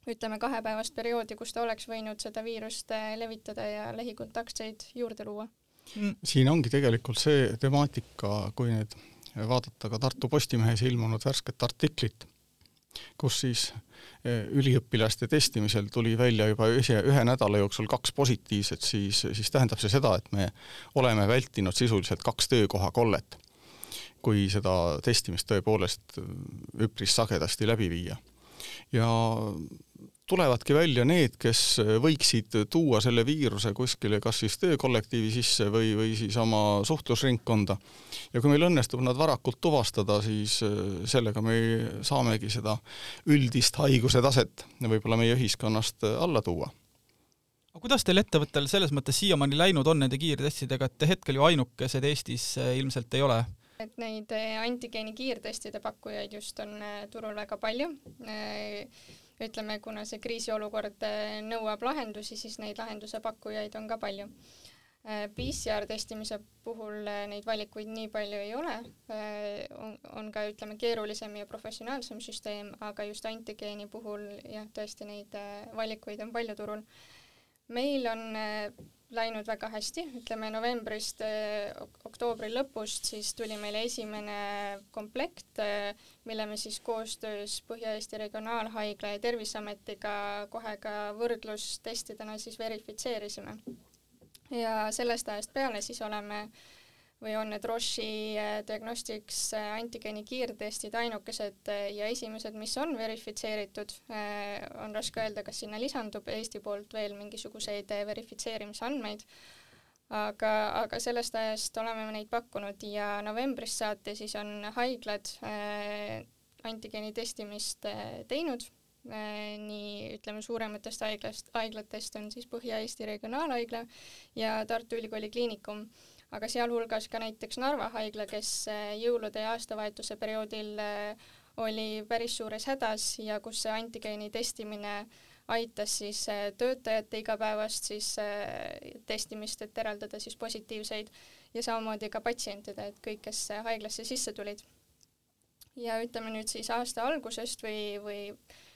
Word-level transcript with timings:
ütleme, 0.10 0.39
kahepäevast 0.39 0.96
perioodi, 0.96 1.38
kus 1.39 1.53
ta 1.56 1.63
oleks 1.63 1.88
võinud 1.88 2.20
seda 2.20 2.44
viirust 2.44 2.92
äh, 2.92 3.13
levitada 3.20 3.68
ja 3.68 3.92
lähikontaktseid 3.96 4.89
juurde 4.96 5.27
luua. 5.27 5.48
Mm. 6.00 6.15
siin 6.24 6.48
ongi 6.48 6.72
tegelikult 6.72 7.20
see 7.20 7.50
temaatika, 7.60 8.53
kui 8.56 8.72
nüüd 8.72 8.94
vaadata 9.35 9.89
ka 9.89 9.99
Tartu 9.99 10.29
Postimehes 10.29 10.81
ilmunud 10.85 11.21
värsket 11.25 11.63
artiklit, 11.65 12.27
kus 13.17 13.39
siis 13.43 13.63
eh, 14.25 14.45
üliõpilaste 14.53 15.27
testimisel 15.27 15.89
tuli 15.93 16.13
välja 16.17 16.47
juba 16.51 16.69
ühe, 16.69 16.99
ühe 17.01 17.23
nädala 17.25 17.61
jooksul 17.63 17.89
kaks 17.91 18.13
positiivset, 18.13 18.81
siis, 18.81 19.23
siis 19.33 19.51
tähendab 19.51 19.81
see 19.81 19.91
seda, 19.93 20.15
et 20.19 20.29
me 20.35 20.51
oleme 20.95 21.27
vältinud 21.27 21.75
sisuliselt 21.75 22.23
kaks 22.25 22.51
töökohakollet, 22.53 23.39
kui 24.23 24.45
seda 24.53 24.99
testimist 25.03 25.49
tõepoolest 25.49 26.19
üpris 26.81 27.15
sagedasti 27.15 27.67
läbi 27.67 27.89
viia. 27.91 28.17
ja 28.93 29.09
tulevadki 30.30 30.75
välja 30.75 31.03
need, 31.06 31.36
kes 31.39 31.62
võiksid 32.01 32.56
tuua 32.72 33.01
selle 33.03 33.25
viiruse 33.27 33.74
kuskile 33.75 34.22
kas 34.24 34.39
siis 34.44 34.56
töökollektiivi 34.62 35.32
sisse 35.34 35.68
või, 35.72 35.92
või 36.00 36.13
siis 36.15 36.38
oma 36.39 36.82
suhtlusringkonda. 36.88 37.75
ja 38.34 38.42
kui 38.42 38.53
meil 38.53 38.68
õnnestub 38.70 39.03
nad 39.03 39.18
varakult 39.20 39.60
tuvastada, 39.62 40.22
siis 40.24 40.62
äh, 40.63 40.77
sellega 41.10 41.42
me 41.44 41.58
saamegi 42.01 42.50
seda 42.50 42.77
üldist 43.27 43.75
haiguse 43.84 44.22
taset 44.24 44.65
võib-olla 44.80 45.20
meie 45.20 45.36
ühiskonnast 45.36 46.08
äh, 46.08 46.15
alla 46.24 46.42
tuua 46.42 46.70
aga 47.74 47.82
kuidas 47.82 48.06
teil 48.08 48.22
ettevõttel 48.22 48.70
selles 48.72 48.94
mõttes 48.96 49.20
siiamaani 49.20 49.60
läinud 49.60 49.88
on 49.88 50.06
nende 50.06 50.18
kiirtestidega, 50.22 50.88
et 50.88 50.98
te 50.98 51.10
hetkel 51.10 51.42
ju 51.42 51.44
ainukesed 51.50 52.08
Eestis 52.08 52.53
äh, 52.63 52.77
ilmselt 52.80 53.20
ei 53.20 53.25
ole? 53.27 53.42
et 53.84 53.98
neid 54.00 54.32
antigeeni 54.63 55.12
kiirtestide 55.18 55.82
pakkujaid 55.84 56.32
just 56.32 56.60
on 56.63 56.77
turul 57.12 57.36
väga 57.36 57.58
palju 57.60 57.89
ütleme, 59.47 59.79
kuna 59.83 60.05
see 60.09 60.21
kriisiolukord 60.23 61.03
äh, 61.07 61.39
nõuab 61.45 61.83
lahendusi, 61.85 62.38
siis 62.39 62.59
neid 62.62 62.79
lahenduse 62.81 63.21
pakkujaid 63.23 63.75
on 63.79 63.89
ka 63.89 63.97
palju. 64.01 64.29
Äh, 65.03 65.25
PCR 65.35 65.88
testimise 65.89 66.39
puhul 66.63 67.07
äh, 67.12 67.25
neid 67.31 67.47
valikuid 67.47 67.91
nii 67.91 68.09
palju 68.13 68.39
ei 68.39 68.53
ole, 68.55 68.77
on, 69.77 69.97
on 70.19 70.31
ka 70.31 70.45
ütleme 70.51 70.77
keerulisem 70.79 71.35
ja 71.41 71.50
professionaalsem 71.50 72.21
süsteem, 72.23 72.71
aga 72.88 73.07
just 73.09 73.27
antigeeni 73.27 73.89
puhul 73.91 74.25
jah, 74.47 74.69
tõesti 74.75 75.09
neid 75.09 75.35
valikuid 75.75 76.23
on 76.23 76.31
palju 76.35 76.55
turul. 76.59 76.85
meil 77.67 78.07
on 78.12 78.35
läinud 79.15 79.48
väga 79.48 79.70
hästi, 79.74 80.05
ütleme 80.20 80.50
novembrist 80.53 81.22
eh, 81.25 81.72
oktoobri 82.08 82.50
lõpust 82.53 83.10
siis 83.12 83.34
tuli 83.38 83.58
meile 83.62 83.84
esimene 83.88 84.38
komplekt, 84.96 85.60
eh, 85.63 85.96
mille 86.29 86.46
me 86.50 86.58
siis 86.58 86.79
koostöös 86.84 87.60
Põhja-Eesti 87.70 88.22
Regionaalhaigla 88.25 89.15
ja 89.15 89.24
Terviseametiga 89.24 90.13
kohe 90.53 90.77
ka 90.84 90.96
võrdlustestidena 91.20 92.38
siis 92.38 92.60
verifitseerisime. 92.60 93.58
ja 94.51 94.91
sellest 94.91 95.29
ajast 95.29 95.53
peale 95.53 95.82
siis 95.82 96.01
oleme 96.01 96.41
äh, 96.43 96.63
või 97.24 97.36
on 97.39 97.53
need 97.53 97.63
Roche'i 97.68 98.36
äh, 98.39 98.60
Diagnostics 98.68 99.39
äh, 99.56 99.72
antigeeni 99.77 100.24
kiirtestid 100.27 100.96
ainukesed 101.00 101.72
äh, 101.72 101.88
ja 101.96 102.10
esimesed, 102.12 102.56
mis 102.60 102.75
on 102.82 102.96
verifitseeritud, 103.00 103.96
on 104.84 104.96
raske 104.96 105.24
öelda, 105.24 105.44
kas 105.46 105.63
sinna 105.63 105.80
lisandub 105.82 106.27
Eesti 106.30 106.62
poolt 106.63 106.94
veel 106.94 107.15
mingisuguseid 107.18 107.92
verifitseerimisandmeid, 108.10 109.24
aga, 110.13 110.53
aga 110.84 111.00
sellest 111.01 111.36
ajast 111.39 111.77
oleme 111.82 112.06
me 112.08 112.15
neid 112.18 112.30
pakkunud 112.32 112.84
ja 112.88 113.15
novembrist 113.25 113.82
saati 113.82 114.15
siis 114.20 114.36
on 114.39 114.70
haiglad 114.75 115.32
antigeeni 116.63 117.13
testimist 117.15 117.88
teinud. 118.30 118.65
Nii 119.03 120.13
ütleme, 120.15 120.39
suurematest 120.46 121.01
haiglast, 121.03 121.50
haiglatest 121.51 122.15
on 122.15 122.30
siis 122.32 122.46
Põhja-Eesti 122.48 123.03
Regionaalhaigla 123.10 123.82
ja 124.39 124.53
Tartu 124.70 124.96
Ülikooli 124.96 125.27
Kliinikum, 125.34 125.82
aga 126.33 126.49
sealhulgas 126.49 127.07
ka 127.11 127.21
näiteks 127.21 127.59
Narva 127.61 127.89
haigla, 127.93 128.25
kes 128.29 128.65
jõulude 128.99 129.43
ja 129.43 129.53
aastavahetuse 129.53 130.17
perioodil 130.21 130.79
oli 131.61 132.03
päris 132.09 132.37
suures 132.37 132.65
hädas 132.65 133.19
ja 133.21 133.39
kus 133.43 133.61
see 133.63 133.73
antigeeni 133.73 134.31
testimine 134.33 135.03
aitas 135.53 135.97
siis 135.99 136.25
töötajate 136.57 137.19
igapäevast 137.19 137.91
siis 137.91 138.15
testimist, 139.05 139.61
et 139.61 139.77
eraldada 139.77 140.19
siis 140.19 140.35
positiivseid 140.39 141.11
ja 141.53 141.63
samamoodi 141.63 142.09
ka 142.09 142.21
patsientide, 142.21 142.87
et 142.87 143.01
kõik, 143.03 143.21
kes 143.27 143.49
haiglasse 143.67 144.05
sisse 144.07 144.33
tulid. 144.33 144.63
Ja 145.75 145.99
ütleme 146.01 146.31
nüüd 146.33 146.49
siis 146.49 146.69
aasta 146.69 147.05
algusest 147.09 147.63
või, 147.65 147.99
või 148.01 148.19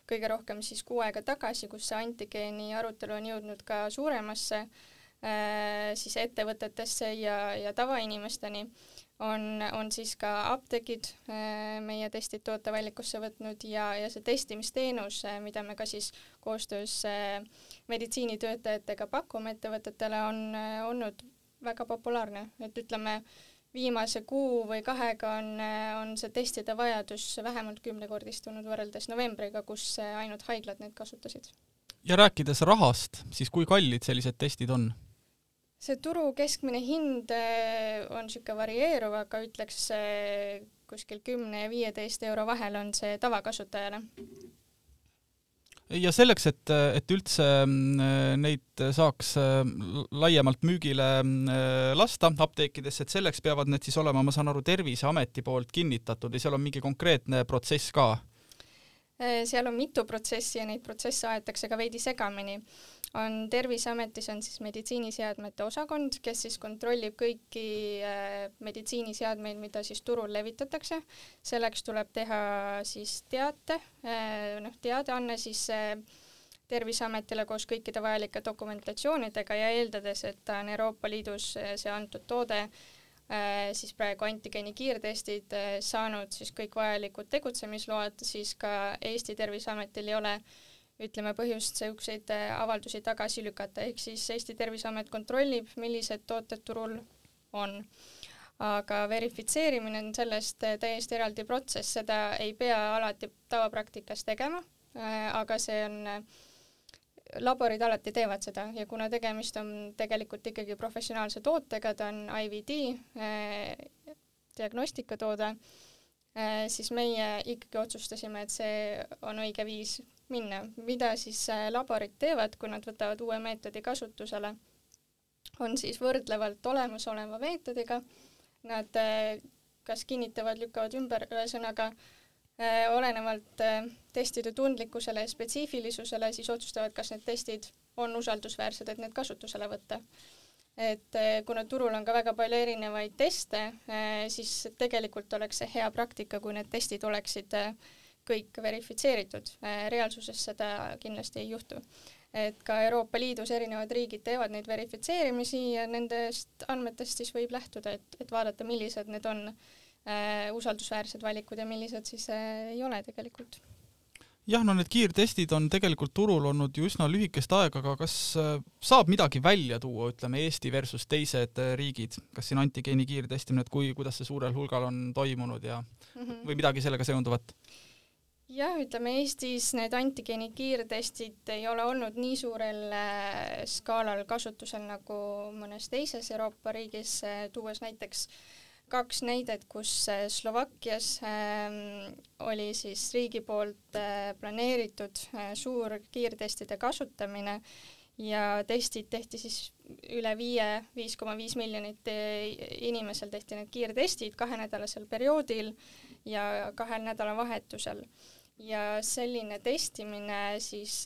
kõige 0.10 0.30
rohkem 0.34 0.62
siis 0.66 0.84
kuu 0.84 1.00
aega 1.06 1.22
tagasi, 1.22 1.70
kus 1.72 1.90
see 1.90 1.98
antigeeni 1.98 2.72
arutelu 2.76 3.18
on 3.18 3.32
jõudnud 3.32 3.64
ka 3.66 3.86
suuremasse 3.94 4.64
äh, 4.66 4.86
siis 5.98 6.14
ettevõtetesse 6.22 7.08
ja, 7.18 7.56
ja 7.58 7.72
tavainimesteni, 7.74 8.68
on, 9.20 9.64
on 9.74 9.92
siis 9.92 10.14
ka 10.20 10.30
apteegid 10.52 11.10
äh, 11.30 11.80
meie 11.82 12.10
testid 12.14 12.44
tootevälikusse 12.46 13.22
võtnud 13.22 13.66
ja, 13.70 13.90
ja 13.98 14.12
see 14.14 14.22
testimisteenus 14.26 15.24
äh,, 15.26 15.40
mida 15.42 15.64
me 15.66 15.76
ka 15.76 15.88
siis 15.90 16.12
koostöös 16.44 17.00
äh, 17.10 17.42
meditsiinitöötajatega 17.90 19.08
pakume 19.10 19.56
ettevõtetele, 19.58 20.22
on 20.30 20.44
äh, 20.56 20.82
olnud 20.88 21.26
väga 21.66 21.88
populaarne, 21.90 22.50
et 22.62 22.78
ütleme 22.78 23.16
äh, 23.18 23.38
viimase 23.74 24.22
kuu 24.28 24.66
või 24.70 24.84
kahega 24.86 25.38
on, 25.40 25.50
on 26.02 26.14
see 26.20 26.32
testide 26.34 26.78
vajadus 26.78 27.26
vähemalt 27.44 27.82
kümnekordistunud 27.86 28.66
võrreldes 28.66 29.10
novembriga, 29.12 29.64
kus 29.68 29.98
ainult 30.00 30.46
haiglad 30.48 30.80
neid 30.82 30.94
kasutasid. 30.98 31.50
ja 32.04 32.16
rääkides 32.16 32.62
rahast, 32.62 33.24
siis 33.32 33.50
kui 33.50 33.66
kallid 33.66 34.06
sellised 34.06 34.38
testid 34.38 34.70
on? 34.74 34.92
See 35.78 36.00
turu 36.02 36.32
keskmine 36.38 36.82
hind 36.82 37.32
eh, 37.36 38.06
on 38.10 38.28
niisugune 38.28 38.58
varieeruv, 38.62 39.18
aga 39.24 39.44
ütleks 39.46 39.90
eh, 39.96 40.64
kuskil 40.90 41.22
kümne 41.26 41.66
ja 41.66 41.72
viieteist 41.72 42.24
euro 42.26 42.48
vahel 42.50 42.80
on 42.80 42.94
see 42.98 43.18
tavakasutajale 43.22 44.02
ja 45.96 46.12
selleks, 46.12 46.48
et, 46.52 46.72
et 46.98 47.14
üldse 47.16 47.46
mm, 47.64 48.40
neid 48.44 48.86
saaks 48.96 49.36
mm, 49.40 50.08
laiemalt 50.20 50.66
müügile 50.68 51.06
mm, 51.22 51.52
lasta 51.98 52.32
apteekidesse, 52.32 53.06
et 53.06 53.14
selleks 53.14 53.44
peavad 53.44 53.72
need 53.72 53.88
siis 53.88 53.98
olema, 54.02 54.24
ma 54.26 54.34
saan 54.36 54.52
aru, 54.52 54.64
Terviseameti 54.68 55.44
poolt 55.46 55.72
kinnitatud 55.72 56.34
ja 56.34 56.44
seal 56.44 56.58
on 56.58 56.66
mingi 56.66 56.84
konkreetne 56.84 57.46
protsess 57.48 57.94
ka? 57.96 58.16
Seal 59.18 59.66
on 59.66 59.74
mitu 59.74 60.04
protsessi 60.06 60.60
ja 60.60 60.66
neid 60.70 60.84
protsesse 60.86 61.26
aetakse 61.26 61.66
ka 61.72 61.78
veidi 61.80 61.98
segamini. 61.98 62.60
On 63.14 63.48
Terviseametis 63.50 64.30
on 64.30 64.42
siis 64.44 64.60
meditsiiniseadmete 64.62 65.64
osakond, 65.64 66.20
kes 66.22 66.42
siis 66.46 66.58
kontrollib 66.60 67.16
kõiki 67.20 67.66
äh, 68.04 68.48
meditsiiniseadmeid, 68.60 69.58
mida 69.62 69.84
siis 69.84 70.02
turul 70.02 70.34
levitatakse. 70.34 71.02
selleks 71.42 71.84
tuleb 71.84 72.12
teha 72.14 72.42
siis 72.84 73.22
teate, 73.30 73.80
äh, 74.06 74.60
noh, 74.62 74.76
teadaanne 74.82 75.38
siis 75.38 75.68
Terviseametile 76.68 77.46
koos 77.48 77.64
kõikide 77.64 78.02
vajalike 78.04 78.42
dokumentatsioonidega 78.44 79.56
ja 79.56 79.70
eeldades, 79.72 80.24
et 80.28 80.40
ta 80.44 80.60
on 80.60 80.70
Euroopa 80.70 81.08
Liidus 81.08 81.54
see 81.56 81.92
antud 81.92 82.26
toode 82.28 82.66
Äh, 83.28 83.74
siis 83.76 83.92
praegu 83.94 84.24
antigeeni 84.24 84.72
kiirtestid 84.72 85.52
äh, 85.52 85.66
saanud 85.84 86.32
siis 86.32 86.54
kõik 86.56 86.78
vajalikud 86.80 87.28
tegutsemisload, 87.28 88.22
siis 88.24 88.54
ka 88.56 88.70
Eesti 89.04 89.36
Terviseametil 89.36 90.08
ei 90.08 90.16
ole 90.16 90.32
ütleme 91.04 91.34
põhjust 91.38 91.78
niisuguseid 91.78 92.32
äh, 92.34 92.50
avaldusi 92.58 93.02
tagasi 93.06 93.44
lükata, 93.46 93.86
ehk 93.86 94.00
siis 94.02 94.24
Eesti 94.34 94.56
Terviseamet 94.58 95.12
kontrollib, 95.14 95.70
millised 95.78 96.26
tooted 96.30 96.64
turul 96.66 96.98
on. 97.54 97.84
aga 98.58 99.04
verifitseerimine 99.10 100.00
on 100.02 100.08
sellest 100.18 100.64
täiesti 100.82 101.14
eraldi 101.14 101.44
protsess, 101.46 101.92
seda 102.00 102.16
ei 102.42 102.56
pea 102.58 102.78
alati 102.96 103.30
tavapraktikas 103.54 104.26
tegema, 104.26 104.64
aga 105.38 105.60
see 105.62 105.84
on 105.86 106.00
laborid 107.46 107.86
alati 107.86 108.12
teevad 108.16 108.42
seda. 108.42 108.64
Ja 108.74 108.88
kuna 108.90 109.12
tegemist 109.14 109.62
on 109.62 109.70
tegelikult 109.98 110.50
ikkagi 110.50 110.76
professionaalse 110.76 111.44
tootega, 111.46 111.94
ta 111.94 112.10
on 112.10 112.24
IVD 112.48 112.80
diagnostikatoode 114.58 115.54
siis 116.68 116.90
meie 116.98 117.30
ikkagi 117.46 117.78
otsustasime, 117.78 118.42
et 118.42 118.58
see 118.58 119.06
on 119.22 119.46
õige 119.46 119.70
viis 119.70 120.00
minna. 120.30 120.64
mida 120.78 121.16
siis 121.16 121.50
eh, 121.50 121.68
laborid 121.72 122.18
teevad, 122.20 122.56
kui 122.60 122.70
nad 122.70 122.86
võtavad 122.86 123.22
uue 123.22 123.40
meetodi 123.40 123.82
kasutusele, 123.82 124.56
on 125.60 125.78
siis 125.78 126.02
võrdlevalt 126.02 126.66
olemasoleva 126.66 127.40
meetodiga, 127.40 128.02
nad 128.64 128.96
eh, 128.96 129.42
kas 129.84 130.06
kinnitavad, 130.06 130.60
lükkavad 130.60 130.94
ümber, 131.00 131.28
ühesõnaga 131.32 131.92
äh, 131.92 132.08
Äh, 132.60 132.90
olenevalt 132.90 133.62
äh, 133.62 133.84
testide 134.14 134.52
tundlikkusele 134.52 135.22
ja 135.22 135.30
spetsiifilisusele, 135.30 136.32
siis 136.34 136.50
otsustavad, 136.50 136.94
kas 136.98 137.12
need 137.14 137.22
testid 137.26 137.68
on 138.02 138.16
usaldusväärsed, 138.18 138.90
et 138.90 138.98
need 138.98 139.14
kasutusele 139.14 139.68
võtta. 139.70 140.00
et 140.78 141.16
äh, 141.16 141.44
kuna 141.46 141.66
turul 141.66 141.94
on 141.94 142.06
ka 142.06 142.16
väga 142.18 142.34
palju 142.34 142.58
erinevaid 142.58 143.14
teste, 143.18 143.62
siis 144.30 144.68
tegelikult 144.78 145.34
oleks 145.34 145.62
see 145.62 145.70
hea 145.74 145.92
praktika, 145.92 146.40
kui 146.40 146.54
need 146.54 146.70
testid 146.74 147.04
oleksid 147.04 147.54
kõik 148.28 148.62
verifitseeritud. 148.64 149.52
reaalsuses 149.94 150.44
seda 150.50 150.70
kindlasti 151.00 151.40
ei 151.44 151.50
juhtu. 151.50 151.82
et 152.34 152.64
ka 152.64 152.82
Euroopa 152.84 153.20
Liidus 153.20 153.52
erinevad 153.52 153.92
riigid 153.92 154.22
teevad 154.24 154.52
neid 154.52 154.68
verifitseerimisi 154.68 155.62
ja 155.74 155.88
nendest 155.88 156.68
andmetest 156.68 157.18
siis 157.18 157.34
võib 157.34 157.52
lähtuda, 157.52 157.96
et, 157.98 158.20
et 158.20 158.32
vaadata, 158.32 158.68
millised 158.68 159.08
need 159.08 159.26
on 159.26 159.48
äh, 159.48 160.52
usaldusväärsed 160.54 161.24
valikud 161.24 161.58
ja 161.58 161.66
millised 161.66 162.06
siis 162.06 162.30
äh, 162.30 162.76
ei 162.76 162.84
ole 162.84 163.02
tegelikult 163.04 163.62
jah, 164.48 164.64
no 164.64 164.74
need 164.78 164.90
kiirtestid 164.92 165.52
on 165.56 165.68
tegelikult 165.72 166.14
turul 166.16 166.48
olnud 166.52 166.76
ju 166.78 166.88
üsna 166.88 167.08
lühikest 167.12 167.52
aega, 167.58 167.82
aga 167.84 167.96
kas 168.00 168.16
saab 168.36 169.12
midagi 169.12 169.42
välja 169.44 169.80
tuua, 169.84 170.12
ütleme 170.14 170.42
Eesti 170.46 170.72
versus 170.74 171.08
teised 171.10 171.60
riigid, 171.80 172.16
kas 172.36 172.52
siin 172.52 172.62
antigeeni 172.62 173.08
kiirtestimine, 173.10 173.66
et 173.66 173.74
kui, 173.74 173.92
kuidas 173.98 174.20
see 174.20 174.30
suurel 174.30 174.56
hulgal 174.56 174.88
on 174.90 175.02
toimunud 175.16 175.64
ja 175.64 175.82
mm 175.82 176.22
-hmm. 176.24 176.42
või 176.48 176.60
midagi 176.62 176.84
sellega 176.86 177.08
seonduvat? 177.08 177.56
Jah, 178.50 178.78
ütleme 178.80 179.18
Eestis 179.22 179.74
need 179.78 179.94
antigeeni 179.94 180.52
kiirtestid 180.56 181.50
ei 181.56 181.68
ole 181.68 181.84
olnud 181.84 182.16
nii 182.20 182.36
suurel 182.40 182.86
äh, 182.96 183.66
skaalal 183.68 184.24
kasutusel 184.30 184.86
nagu 184.88 185.18
mõnes 185.58 185.90
teises 185.92 186.32
Euroopa 186.32 186.72
riigis, 186.76 187.20
tuues 187.54 187.84
näiteks 187.84 188.28
äh, 188.28 188.40
kaks 188.92 189.22
näidet, 189.24 189.66
kus 189.70 189.92
äh, 190.10 190.28
Slovakkias 190.32 191.20
ähm, 191.24 192.16
oli 192.40 192.74
siis 192.74 193.10
riigi 193.14 193.42
poolt 193.42 193.96
äh, 193.96 194.34
planeeritud 194.40 195.20
äh, 195.36 195.52
suur 195.54 195.98
kiirtestide 196.12 196.78
kasutamine 196.78 197.62
ja 198.18 198.64
testid 198.68 199.10
tehti 199.12 199.38
siis 199.38 199.72
üle 200.18 200.32
viie, 200.40 200.86
viis 200.96 201.18
koma 201.20 201.36
viis 201.38 201.54
miljonit 201.60 202.08
inimesel 202.82 203.30
tehti 203.30 203.60
need 203.60 203.70
kiirtestid 203.72 204.36
kahenädalasel 204.40 205.06
perioodil 205.06 205.74
ja 206.26 206.72
kahel 206.76 207.06
nädalavahetusel. 207.06 208.02
Ja 208.60 209.02
selline 209.02 209.60
testimine 209.60 210.60
siis 210.60 211.04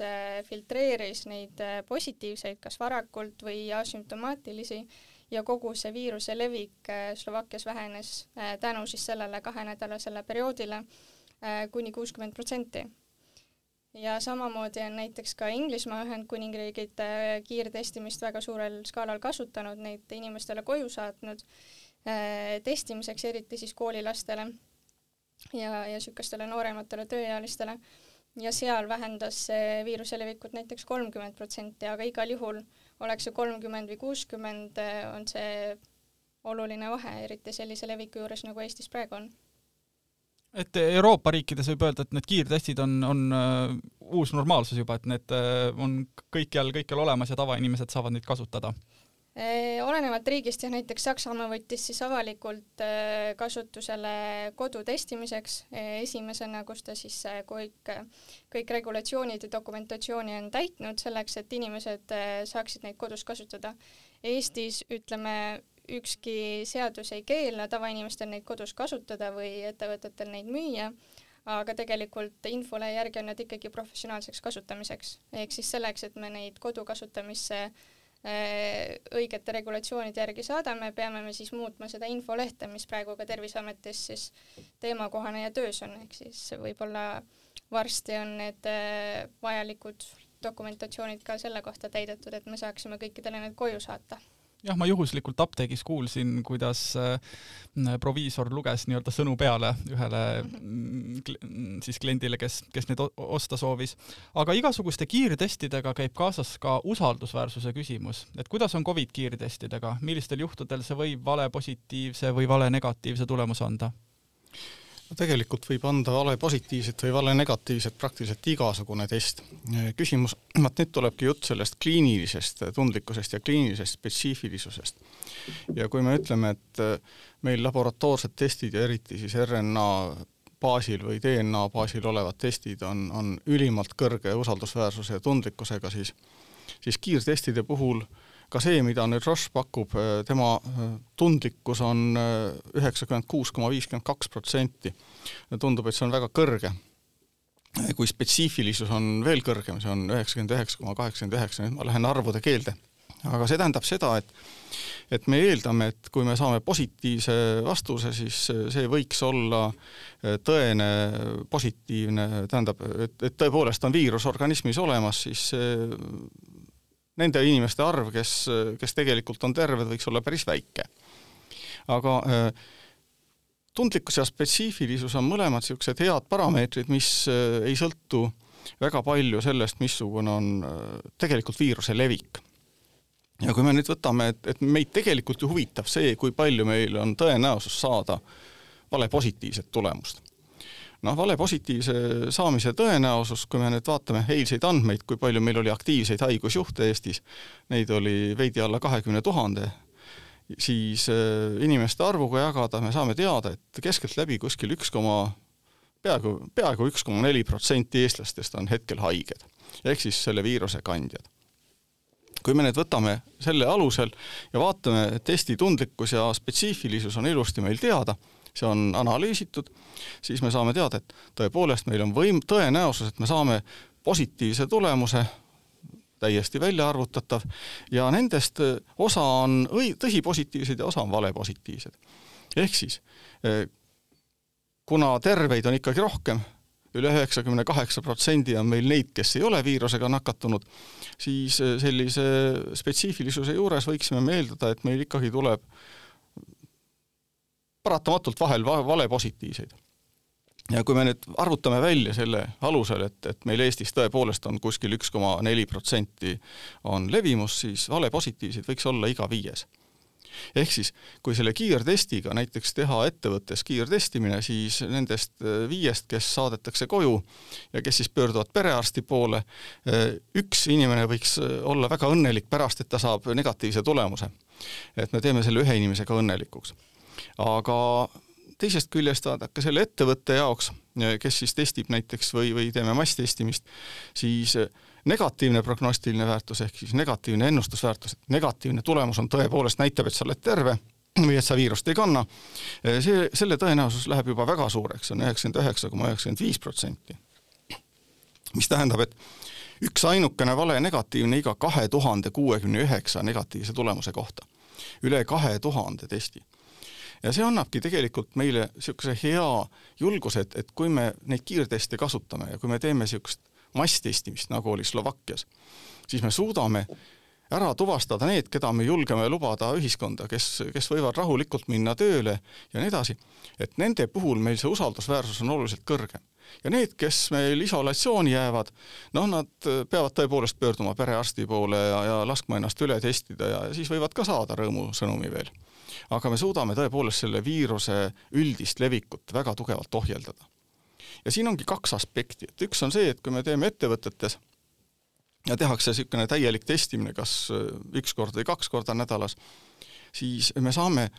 filtreeris 0.47 1.25
neid 1.27 1.59
positiivseid 1.87 2.59
kas 2.63 2.79
varakult 2.79 3.43
või 3.43 3.65
asümptomaatilisi 3.75 4.77
äh, 4.79 4.99
ja 5.31 5.43
kogu 5.47 5.73
see 5.75 5.93
viiruse 5.95 6.35
levik 6.37 6.89
äh, 6.89 7.13
Slovakkias 7.15 7.65
vähenes 7.65 8.27
äh, 8.37 8.57
tänu 8.59 8.85
siis 8.87 9.05
sellele 9.05 9.41
kahenädalasele 9.41 10.23
perioodile 10.23 10.75
äh, 10.75 11.69
kuni 11.71 11.91
kuuskümmend 11.91 12.33
protsenti. 12.33 12.85
ja 13.93 14.19
samamoodi 14.19 14.79
on 14.79 14.95
näiteks 14.95 15.35
ka 15.35 15.47
Inglismaa 15.47 16.03
Ühendkuningriigid 16.05 17.01
kiirtestimist 17.47 18.21
väga 18.21 18.41
suurel 18.41 18.77
skaalal 18.85 19.19
kasutanud, 19.19 19.77
neid 19.77 20.11
inimestele 20.11 20.63
koju 20.63 20.89
saatnud 20.89 21.43
testimiseks, 22.63 23.25
eriti 23.25 23.57
siis 23.57 23.73
koolilastele 23.73 24.47
ja, 25.53 25.83
ja 25.87 25.97
niisugustele 25.97 26.47
noorematele 26.47 27.05
tööealistele 27.09 27.77
ja 28.39 28.51
seal 28.55 28.87
vähendas 28.89 29.45
see 29.49 29.81
viiruse 29.87 30.19
levikut 30.19 30.53
näiteks 30.55 30.85
kolmkümmend 30.87 31.35
protsenti, 31.35 31.87
aga 31.89 32.07
igal 32.07 32.31
juhul 32.31 32.61
oleks 33.03 33.27
see 33.27 33.35
kolmkümmend 33.35 33.91
või 33.91 33.99
kuuskümmend, 34.05 34.77
eh, 34.79 35.05
on 35.11 35.27
see 35.27 35.77
oluline 36.43 36.89
vahe, 36.89 37.15
eriti 37.25 37.53
sellise 37.53 37.87
leviku 37.89 38.23
juures, 38.23 38.45
nagu 38.47 38.63
Eestis 38.63 38.89
praegu 38.89 39.19
on. 39.19 39.31
et 40.53 40.75
Euroopa 40.75 41.31
riikides 41.31 41.67
võib 41.71 41.83
öelda, 41.87 42.03
et 42.03 42.15
need 42.15 42.25
kiirtestid 42.27 42.79
on, 42.83 42.97
on 43.07 43.19
uh, 43.31 43.75
uus 44.19 44.33
normaalsus 44.35 44.77
juba, 44.77 44.97
et 44.97 45.05
need 45.07 45.31
uh, 45.35 45.69
on 45.79 46.01
kõikjal, 46.33 46.73
kõikjal 46.75 47.03
olemas 47.05 47.31
ja 47.31 47.37
tavainimesed 47.39 47.93
saavad 47.93 48.15
neid 48.15 48.25
kasutada? 48.27 48.73
Olenevalt 49.31 50.27
riigist, 50.27 50.63
jah, 50.63 50.71
näiteks 50.73 51.05
Saksamaa 51.07 51.47
võttis 51.47 51.85
siis 51.87 52.01
avalikult 52.03 52.83
kasutusele 53.39 54.51
kodutestimiseks 54.59 55.55
esimesena, 56.01 56.65
kus 56.67 56.83
ta 56.83 56.95
siis 56.99 57.21
kõik, 57.47 57.93
kõik 58.51 58.73
regulatsioonid 58.75 59.47
ja 59.47 59.51
dokumentatsiooni 59.53 60.35
on 60.35 60.51
täitnud 60.51 60.99
selleks, 60.99 61.37
et 61.39 61.53
inimesed 61.53 62.11
saaksid 62.51 62.83
neid 62.83 62.99
kodus 62.99 63.23
kasutada. 63.23 63.71
Eestis 64.23 64.83
ütleme, 64.91 65.61
ükski 65.91 66.67
seadus 66.67 67.11
ei 67.15 67.23
keela 67.23 67.67
tavainimestel 67.71 68.29
neid 68.29 68.43
kodus 68.47 68.75
kasutada 68.77 69.31
või 69.35 69.63
ettevõtetel 69.71 70.29
neid 70.31 70.51
müüa, 70.51 70.91
aga 71.49 71.73
tegelikult 71.73 72.51
infole 72.51 72.91
järgi 72.93 73.23
on 73.23 73.31
nad 73.31 73.39
ikkagi 73.39 73.71
professionaalseks 73.73 74.43
kasutamiseks, 74.43 75.15
ehk 75.33 75.55
siis 75.55 75.71
selleks, 75.71 76.03
et 76.03 76.19
me 76.19 76.29
neid 76.29 76.59
kodu 76.61 76.85
kasutamisse 76.85 77.63
õigete 78.21 79.53
regulatsioonide 79.55 80.21
järgi 80.21 80.43
saadame, 80.45 80.91
peame 80.93 81.23
me 81.25 81.33
siis 81.33 81.49
muutma 81.57 81.87
seda 81.89 82.05
infolehte, 82.05 82.67
mis 82.69 82.85
praegu 82.85 83.15
ka 83.17 83.25
Terviseametis 83.25 84.05
siis 84.11 84.27
teemakohane 84.79 85.41
ja 85.41 85.51
töös 85.51 85.81
on, 85.81 85.95
ehk 86.03 86.13
siis 86.13 86.43
võib-olla 86.61 87.05
varsti 87.71 88.19
on 88.19 88.35
need 88.37 88.69
äh, 88.69 89.25
vajalikud 89.41 90.05
dokumentatsioonid 90.43 91.23
ka 91.25 91.37
selle 91.41 91.61
kohta 91.61 91.89
täidetud, 91.89 92.33
et 92.33 92.45
me 92.45 92.57
saaksime 92.57 92.97
kõikidele 93.01 93.41
need 93.41 93.57
koju 93.57 93.81
saata 93.81 94.19
jah, 94.65 94.77
ma 94.77 94.87
juhuslikult 94.89 95.39
apteegis 95.41 95.83
kuulsin, 95.83 96.41
kuidas 96.45 96.83
äh, 96.99 97.37
proviisor 98.01 98.51
luges 98.53 98.85
nii-öelda 98.87 99.13
sõnu 99.13 99.35
peale 99.39 99.73
ühele 99.89 100.21
mm, 100.43 101.79
siis 101.85 101.99
kliendile, 102.01 102.39
kes, 102.41 102.61
kes 102.73 102.89
neid 102.89 103.01
osta 103.15 103.57
soovis. 103.57 103.95
aga 104.35 104.55
igasuguste 104.57 105.07
kiirtestidega 105.09 105.95
käib 105.97 106.13
kaasas 106.17 106.57
ka 106.61 106.79
usaldusväärsuse 106.83 107.73
küsimus, 107.73 108.25
et 108.37 108.51
kuidas 108.51 108.75
on 108.75 108.85
Covid 108.87 109.13
kiirtestidega, 109.13 109.97
millistel 110.01 110.45
juhtudel 110.45 110.85
see 110.85 110.97
võib 110.99 111.25
vale 111.25 111.49
positiivse 111.49 112.33
või 112.35 112.47
vale 112.49 112.69
negatiivse 112.69 113.25
tulemuse 113.25 113.65
anda? 113.65 113.91
No 115.11 115.17
tegelikult 115.19 115.67
võib 115.67 115.85
anda 115.89 116.13
vale 116.15 116.37
positiivset 116.39 117.03
või 117.05 117.13
vale 117.17 117.33
negatiivset 117.35 117.97
praktiliselt 117.99 118.47
igasugune 118.47 119.07
test. 119.11 119.43
küsimus, 119.99 120.35
vaat 120.55 120.79
nüüd 120.79 120.91
tulebki 120.95 121.27
jutt 121.27 121.49
sellest 121.51 121.75
kliinilisest 121.83 122.63
tundlikkusest 122.75 123.35
ja 123.35 123.39
kliinilisest 123.43 123.99
spetsiifilisusest. 123.99 125.03
ja 125.75 125.89
kui 125.89 126.01
me 126.01 126.15
ütleme, 126.15 126.55
et 126.55 126.83
meil 127.41 127.63
laboratoorsed 127.63 128.35
testid 128.35 128.73
ja 128.73 128.85
eriti 128.87 129.19
siis 129.19 129.35
RNA 129.35 130.15
baasil 130.61 131.03
või 131.03 131.19
DNA 131.19 131.67
baasil 131.73 132.05
olevad 132.07 132.37
testid 132.37 132.83
on, 132.85 133.09
on 133.11 133.37
ülimalt 133.45 133.97
kõrge 133.97 134.33
usaldusväärsuse 134.37 135.19
ja 135.19 135.19
tundlikkusega, 135.19 135.89
siis 135.89 136.13
siis 136.81 136.97
kiirtestide 136.97 137.63
puhul 137.63 137.99
äh, 138.01 138.20
ka 138.51 138.59
see, 138.63 138.81
mida 138.83 139.05
nüüd 139.07 139.25
Roche 139.25 139.51
pakub, 139.53 139.95
äh, 139.95 140.21
tema 140.27 140.53
äh, 140.59 140.93
tundlikkus 141.19 141.81
on 141.85 142.11
äh, 142.19 142.51
üheksakümmend 142.77 143.27
kuus 143.31 143.53
koma 143.55 143.71
viiskümmend 143.71 144.05
kaks 144.07 144.31
protsenti. 144.31 144.93
tundub, 145.59 145.87
et 145.87 145.95
see 145.95 146.07
on 146.07 146.15
väga 146.15 146.31
kõrge. 146.33 146.73
kui 147.95 148.07
spetsiifilisus 148.07 148.89
on 148.91 149.21
veel 149.23 149.39
kõrgem, 149.47 149.79
see 149.79 149.91
on 149.91 150.03
üheksakümmend 150.11 150.51
üheksa 150.57 150.81
koma 150.81 150.95
kaheksakümmend 150.95 151.37
üheksa, 151.39 151.63
nüüd 151.63 151.77
ma 151.77 151.87
lähen 151.87 152.05
arvude 152.05 152.41
keelde. 152.43 152.75
aga 153.23 153.47
see 153.47 153.57
tähendab 153.61 153.87
seda, 153.87 154.17
et 154.17 154.33
et 155.11 155.27
me 155.27 155.39
eeldame, 155.43 155.89
et 155.91 156.09
kui 156.11 156.23
me 156.23 156.37
saame 156.39 156.61
positiivse 156.63 157.33
vastuse, 157.63 158.13
siis 158.15 158.37
see 158.47 158.87
võiks 158.87 159.19
olla 159.27 159.65
tõene 160.43 160.87
positiivne, 161.51 162.47
tähendab, 162.47 162.79
et, 162.95 163.17
et 163.19 163.35
tõepoolest 163.35 163.83
on 163.83 163.91
viirus 163.91 164.25
organismis 164.31 164.79
olemas, 164.79 165.19
siis 165.27 165.49
nende 167.19 167.41
inimeste 167.45 167.83
arv, 167.83 168.11
kes, 168.13 168.35
kes 168.79 168.95
tegelikult 168.95 169.43
on 169.47 169.55
terved, 169.55 169.89
võiks 169.89 170.07
olla 170.07 170.21
päris 170.23 170.45
väike. 170.47 170.85
aga 171.91 172.13
äh, 172.29 172.51
tundlikkus 173.75 174.17
ja 174.17 174.25
spetsiifilisus 174.25 175.15
on 175.19 175.27
mõlemad 175.27 175.63
niisugused 175.63 175.99
head 175.99 176.29
parameetrid, 176.29 176.91
mis 176.93 177.09
äh, 177.31 177.65
ei 177.67 177.75
sõltu 177.75 178.27
väga 178.81 179.01
palju 179.03 179.41
sellest, 179.41 179.79
missugune 179.81 180.31
on 180.31 180.49
äh, 180.63 181.11
tegelikult 181.17 181.59
viiruse 181.59 181.97
levik. 181.97 182.39
ja 183.41 183.53
kui 183.53 183.63
me 183.63 183.73
nüüd 183.73 183.89
võtame, 183.89 184.31
et, 184.31 184.47
et 184.47 184.61
meid 184.61 184.93
tegelikult 184.93 185.41
ju 185.41 185.49
huvitab 185.51 185.89
see, 185.89 186.15
kui 186.15 186.31
palju 186.31 186.65
meil 186.65 186.97
on 187.01 187.15
tõenäosus 187.17 187.79
saada 187.81 188.19
vale 188.91 189.07
positiivset 189.09 189.71
tulemust 189.71 190.30
noh, 191.01 191.17
vale 191.17 191.37
positiivse 191.37 191.93
saamise 192.33 192.73
tõenäosus, 192.77 193.45
kui 193.49 193.61
me 193.61 193.71
nüüd 193.73 193.87
vaatame 193.87 194.23
eilseid 194.29 194.65
andmeid, 194.67 195.05
kui 195.07 195.19
palju 195.21 195.41
meil 195.43 195.61
oli 195.63 195.73
aktiivseid 195.73 196.21
haigusjuhte 196.25 196.87
Eestis, 196.89 197.21
neid 197.73 197.89
oli 197.93 198.33
veidi 198.37 198.61
alla 198.61 198.79
kahekümne 198.83 199.21
tuhande, 199.25 199.69
siis 200.57 201.07
äh, 201.09 201.57
inimeste 201.63 202.05
arvuga 202.05 202.47
jagada 202.47 202.81
me 202.83 202.91
saame 202.93 203.15
teada, 203.17 203.55
et 203.55 203.83
keskeltläbi 203.83 204.39
kuskil 204.41 204.75
üks 204.77 204.91
koma, 204.93 205.31
peaaegu, 206.03 206.37
peaaegu 206.55 206.89
üks 206.91 207.05
koma 207.07 207.23
neli 207.25 207.43
protsenti 207.47 208.03
eestlastest 208.05 208.57
on 208.59 208.69
hetkel 208.71 209.01
haiged, 209.01 209.45
ehk 209.85 210.01
siis 210.01 210.19
selle 210.23 210.43
viiruse 210.45 210.83
kandjad. 210.85 211.29
Kui 212.41 212.55
me 212.57 212.63
nüüd 212.65 212.77
võtame 212.77 213.19
selle 213.41 213.67
alusel 213.69 214.09
ja 214.49 214.61
vaatame, 214.61 215.19
testi 215.23 215.53
tundlikkus 215.57 216.15
ja 216.15 216.25
spetsiifilisus 216.33 217.17
on 217.21 217.29
ilusti 217.29 217.61
meil 217.61 217.77
teada, 217.77 218.15
see 218.55 218.67
on 218.67 218.91
analüüsitud, 218.97 219.69
siis 220.21 220.41
me 220.43 220.51
saame 220.51 220.73
teada, 220.75 220.99
et 220.99 221.15
tõepoolest 221.39 221.87
meil 221.89 222.03
on 222.05 222.15
võim, 222.15 222.41
tõenäosus, 222.47 223.11
et 223.11 223.19
me 223.19 223.29
saame 223.29 223.61
positiivse 224.03 224.67
tulemuse, 224.67 225.23
täiesti 226.21 226.59
välja 226.61 226.89
arvutatav, 226.89 227.45
ja 227.91 228.09
nendest 228.13 228.61
äh, 228.61 228.77
osa 229.01 229.23
on 229.43 229.63
õi-, 229.71 229.95
tõsipositiivsed 229.99 230.79
ja 230.79 230.85
osa 230.85 231.01
on 231.01 231.11
valepositiivsed. 231.11 231.93
ehk 232.61 232.75
siis 232.75 233.01
äh, 233.45 233.63
kuna 234.85 235.15
terveid 235.19 235.65
on 235.65 235.77
ikkagi 235.77 236.03
rohkem, 236.03 236.41
üle 236.99 237.13
üheksakümne 237.13 237.63
kaheksa 237.63 238.03
protsendi 238.03 238.57
on 238.59 238.67
meil 238.67 238.87
neid, 238.87 239.13
kes 239.15 239.37
ei 239.39 239.45
ole 239.47 239.63
viirusega 239.63 240.09
nakatunud, 240.11 240.65
siis 241.17 241.61
äh, 241.63 241.77
sellise 241.81 242.25
spetsiifilisuse 242.77 243.55
juures 243.57 243.87
võiksime 243.87 244.21
me 244.21 244.37
eeldada, 244.37 244.73
et 244.73 244.83
meil 244.87 245.05
ikkagi 245.07 245.31
tuleb 245.33 245.63
paratamatult 247.83 248.39
vahel 248.39 248.65
vale 248.65 249.07
positiivseid. 249.09 249.71
ja 250.71 250.83
kui 250.83 250.95
me 250.95 251.03
nüüd 251.09 251.25
arvutame 251.41 251.81
välja 251.81 252.13
selle 252.13 252.45
alusel, 252.61 253.01
et, 253.09 253.25
et 253.25 253.45
meil 253.49 253.59
Eestis 253.65 253.93
tõepoolest 253.97 254.45
on 254.47 254.59
kuskil 254.61 254.93
üks 254.95 255.11
koma 255.11 255.37
neli 255.41 255.65
protsenti 255.65 256.37
on 256.83 257.11
levimus, 257.11 257.59
siis 257.65 257.89
vale 257.89 258.09
positiivseid 258.13 258.67
võiks 258.69 258.85
olla 258.87 259.09
iga 259.11 259.29
viies 259.29 259.65
ehk 260.55 260.71
siis, 260.71 260.91
kui 261.23 261.35
selle 261.35 261.53
kiirtestiga 261.57 262.33
näiteks 262.37 262.73
teha 262.77 262.99
ettevõttes 263.09 263.63
kiirtestimine, 263.67 264.41
siis 264.45 264.81
nendest 264.87 265.33
äh, 265.43 265.65
viiest, 265.69 266.07
kes 266.11 266.27
saadetakse 266.35 266.87
koju 266.91 267.17
ja 267.73 267.81
kes 267.83 268.01
siis 268.01 268.09
pöörduvad 268.09 268.51
perearsti 268.53 269.03
poole, 269.07 269.43
äh, 269.89 270.05
üks 270.37 270.67
inimene 270.71 271.07
võiks 271.11 271.37
äh, 271.41 271.57
olla 271.67 271.89
väga 271.91 272.11
õnnelik 272.11 272.49
pärast, 272.49 272.83
et 272.83 272.89
ta 272.91 273.01
saab 273.01 273.27
negatiivse 273.35 273.83
tulemuse. 273.83 274.31
et 274.95 275.13
me 275.13 275.21
teeme 275.21 275.43
selle 275.43 275.63
ühe 275.63 275.75
inimesega 275.75 276.15
õnnelikuks 276.21 276.75
aga 277.37 277.77
teisest 278.61 278.91
küljest 278.93 279.25
vaadake 279.25 279.63
selle 279.63 279.85
ettevõtte 279.87 280.37
jaoks, 280.37 280.71
kes 281.19 281.41
siis 281.43 281.55
testib 281.57 281.89
näiteks 281.89 282.33
või, 282.35 282.53
või 282.55 282.69
teeme 282.73 282.93
masstestimist, 282.97 283.65
siis 284.17 284.55
negatiivne 285.09 285.63
prognostiline 285.65 286.27
väärtus 286.27 286.61
ehk 286.61 286.77
siis 286.83 286.93
negatiivne 286.93 287.47
ennustusväärtus, 287.47 288.13
et 288.13 288.35
negatiivne 288.37 288.81
tulemus 288.85 289.19
on 289.19 289.29
tõepoolest, 289.31 289.81
näitab, 289.81 290.07
et 290.07 290.17
sa 290.17 290.25
oled 290.27 290.41
terve 290.43 290.77
või 291.19 291.37
et 291.39 291.45
sa 291.45 291.57
viirust 291.57 291.87
ei 291.91 291.97
kanna, 291.97 292.23
see, 292.83 293.25
selle 293.33 293.57
tõenäosus 293.59 294.07
läheb 294.11 294.31
juba 294.31 294.45
väga 294.47 294.69
suureks, 294.69 295.11
on 295.11 295.25
üheksakümmend 295.25 295.63
üheksa 295.63 295.89
koma 295.89 296.11
üheksakümmend 296.11 296.45
viis 296.45 296.59
protsenti. 296.59 297.17
mis 298.55 298.67
tähendab, 298.67 298.99
et 298.99 299.15
üksainukene 299.81 300.55
vale 300.57 300.79
negatiivne 300.79 301.37
iga 301.37 301.55
kahe 301.55 301.87
tuhande 301.87 302.29
kuuekümne 302.29 302.83
üheksa 302.83 303.23
negatiivse 303.23 303.73
tulemuse 303.73 304.11
kohta. 304.11 304.45
üle 305.03 305.25
kahe 305.25 305.59
tuhande 305.59 306.07
testi 306.07 306.43
ja 307.23 307.33
see 307.33 307.45
annabki 307.45 307.81
tegelikult 307.81 308.35
meile 308.39 308.67
niisuguse 308.73 309.15
hea 309.23 309.47
julguse, 309.99 310.45
et, 310.45 310.57
et 310.63 310.75
kui 310.75 310.89
me 310.89 311.11
neid 311.29 311.45
kiirteste 311.45 311.97
kasutame 311.97 312.51
ja 312.51 312.59
kui 312.61 312.69
me 312.69 312.79
teeme 312.79 313.05
niisugust 313.05 313.41
masstestimist, 313.77 314.49
nagu 314.51 314.71
oli 314.71 314.83
Slovakkias, 314.83 315.45
siis 316.07 316.23
me 316.23 316.31
suudame 316.31 316.85
ära 317.51 317.73
tuvastada 317.75 318.27
need, 318.29 318.47
keda 318.51 318.71
me 318.73 318.83
julgeme 318.87 319.27
lubada 319.29 319.71
ühiskonda, 319.77 320.27
kes, 320.31 320.63
kes 320.73 320.91
võivad 320.91 321.17
rahulikult 321.19 321.67
minna 321.71 321.95
tööle 321.99 322.37
ja 322.73 322.79
nii 322.79 322.91
edasi, 322.91 323.17
et 323.59 323.77
nende 323.81 324.07
puhul 324.07 324.39
meil 324.39 324.59
see 324.59 324.71
usaldusväärsus 324.71 325.41
on 325.43 325.55
oluliselt 325.57 325.83
kõrgem. 325.87 326.23
Ja 326.63 326.73
need, 326.73 326.95
kes 326.99 327.23
meil 327.31 327.61
isolatsiooni 327.61 328.35
jäävad, 328.35 328.71
noh, 329.17 329.27
nad 329.29 329.69
peavad 329.89 330.15
tõepoolest 330.17 330.59
pöörduma 330.59 330.95
perearsti 330.95 331.47
poole 331.49 331.79
ja, 331.79 332.03
ja 332.05 332.21
laskma 332.27 332.59
ennast 332.59 332.81
üle 332.81 332.99
testida 333.01 333.49
ja 333.49 333.65
siis 333.75 333.91
võivad 333.91 334.13
ka 334.17 334.27
saada 334.27 334.57
rõõmusõnumi 334.59 335.31
veel 335.33 335.51
aga 336.15 336.31
me 336.31 336.39
suudame 336.39 336.75
tõepoolest 336.77 337.25
selle 337.25 337.41
viiruse 337.45 337.97
üldist 338.39 338.81
levikut 338.83 339.33
väga 339.33 339.55
tugevalt 339.55 339.95
ohjeldada. 339.95 340.45
ja 341.25 341.31
siin 341.31 341.47
ongi 341.47 341.65
kaks 341.67 341.93
aspekti, 341.93 342.47
et 342.49 342.67
üks 342.67 342.83
on 342.83 342.91
see, 342.91 343.11
et 343.11 343.21
kui 343.21 343.33
me 343.33 343.43
teeme 343.43 343.67
ettevõtetes 343.67 344.37
ja 345.47 345.57
tehakse 345.57 345.91
niisugune 345.91 346.27
täielik 346.27 346.65
testimine 346.65 347.13
kas 347.17 347.51
üks 347.97 348.13
kord 348.17 348.35
või 348.35 348.45
kaks 348.47 348.69
korda 348.69 348.93
nädalas, 348.93 349.35
siis 350.13 350.53
me 350.59 350.71
saame 350.71 351.09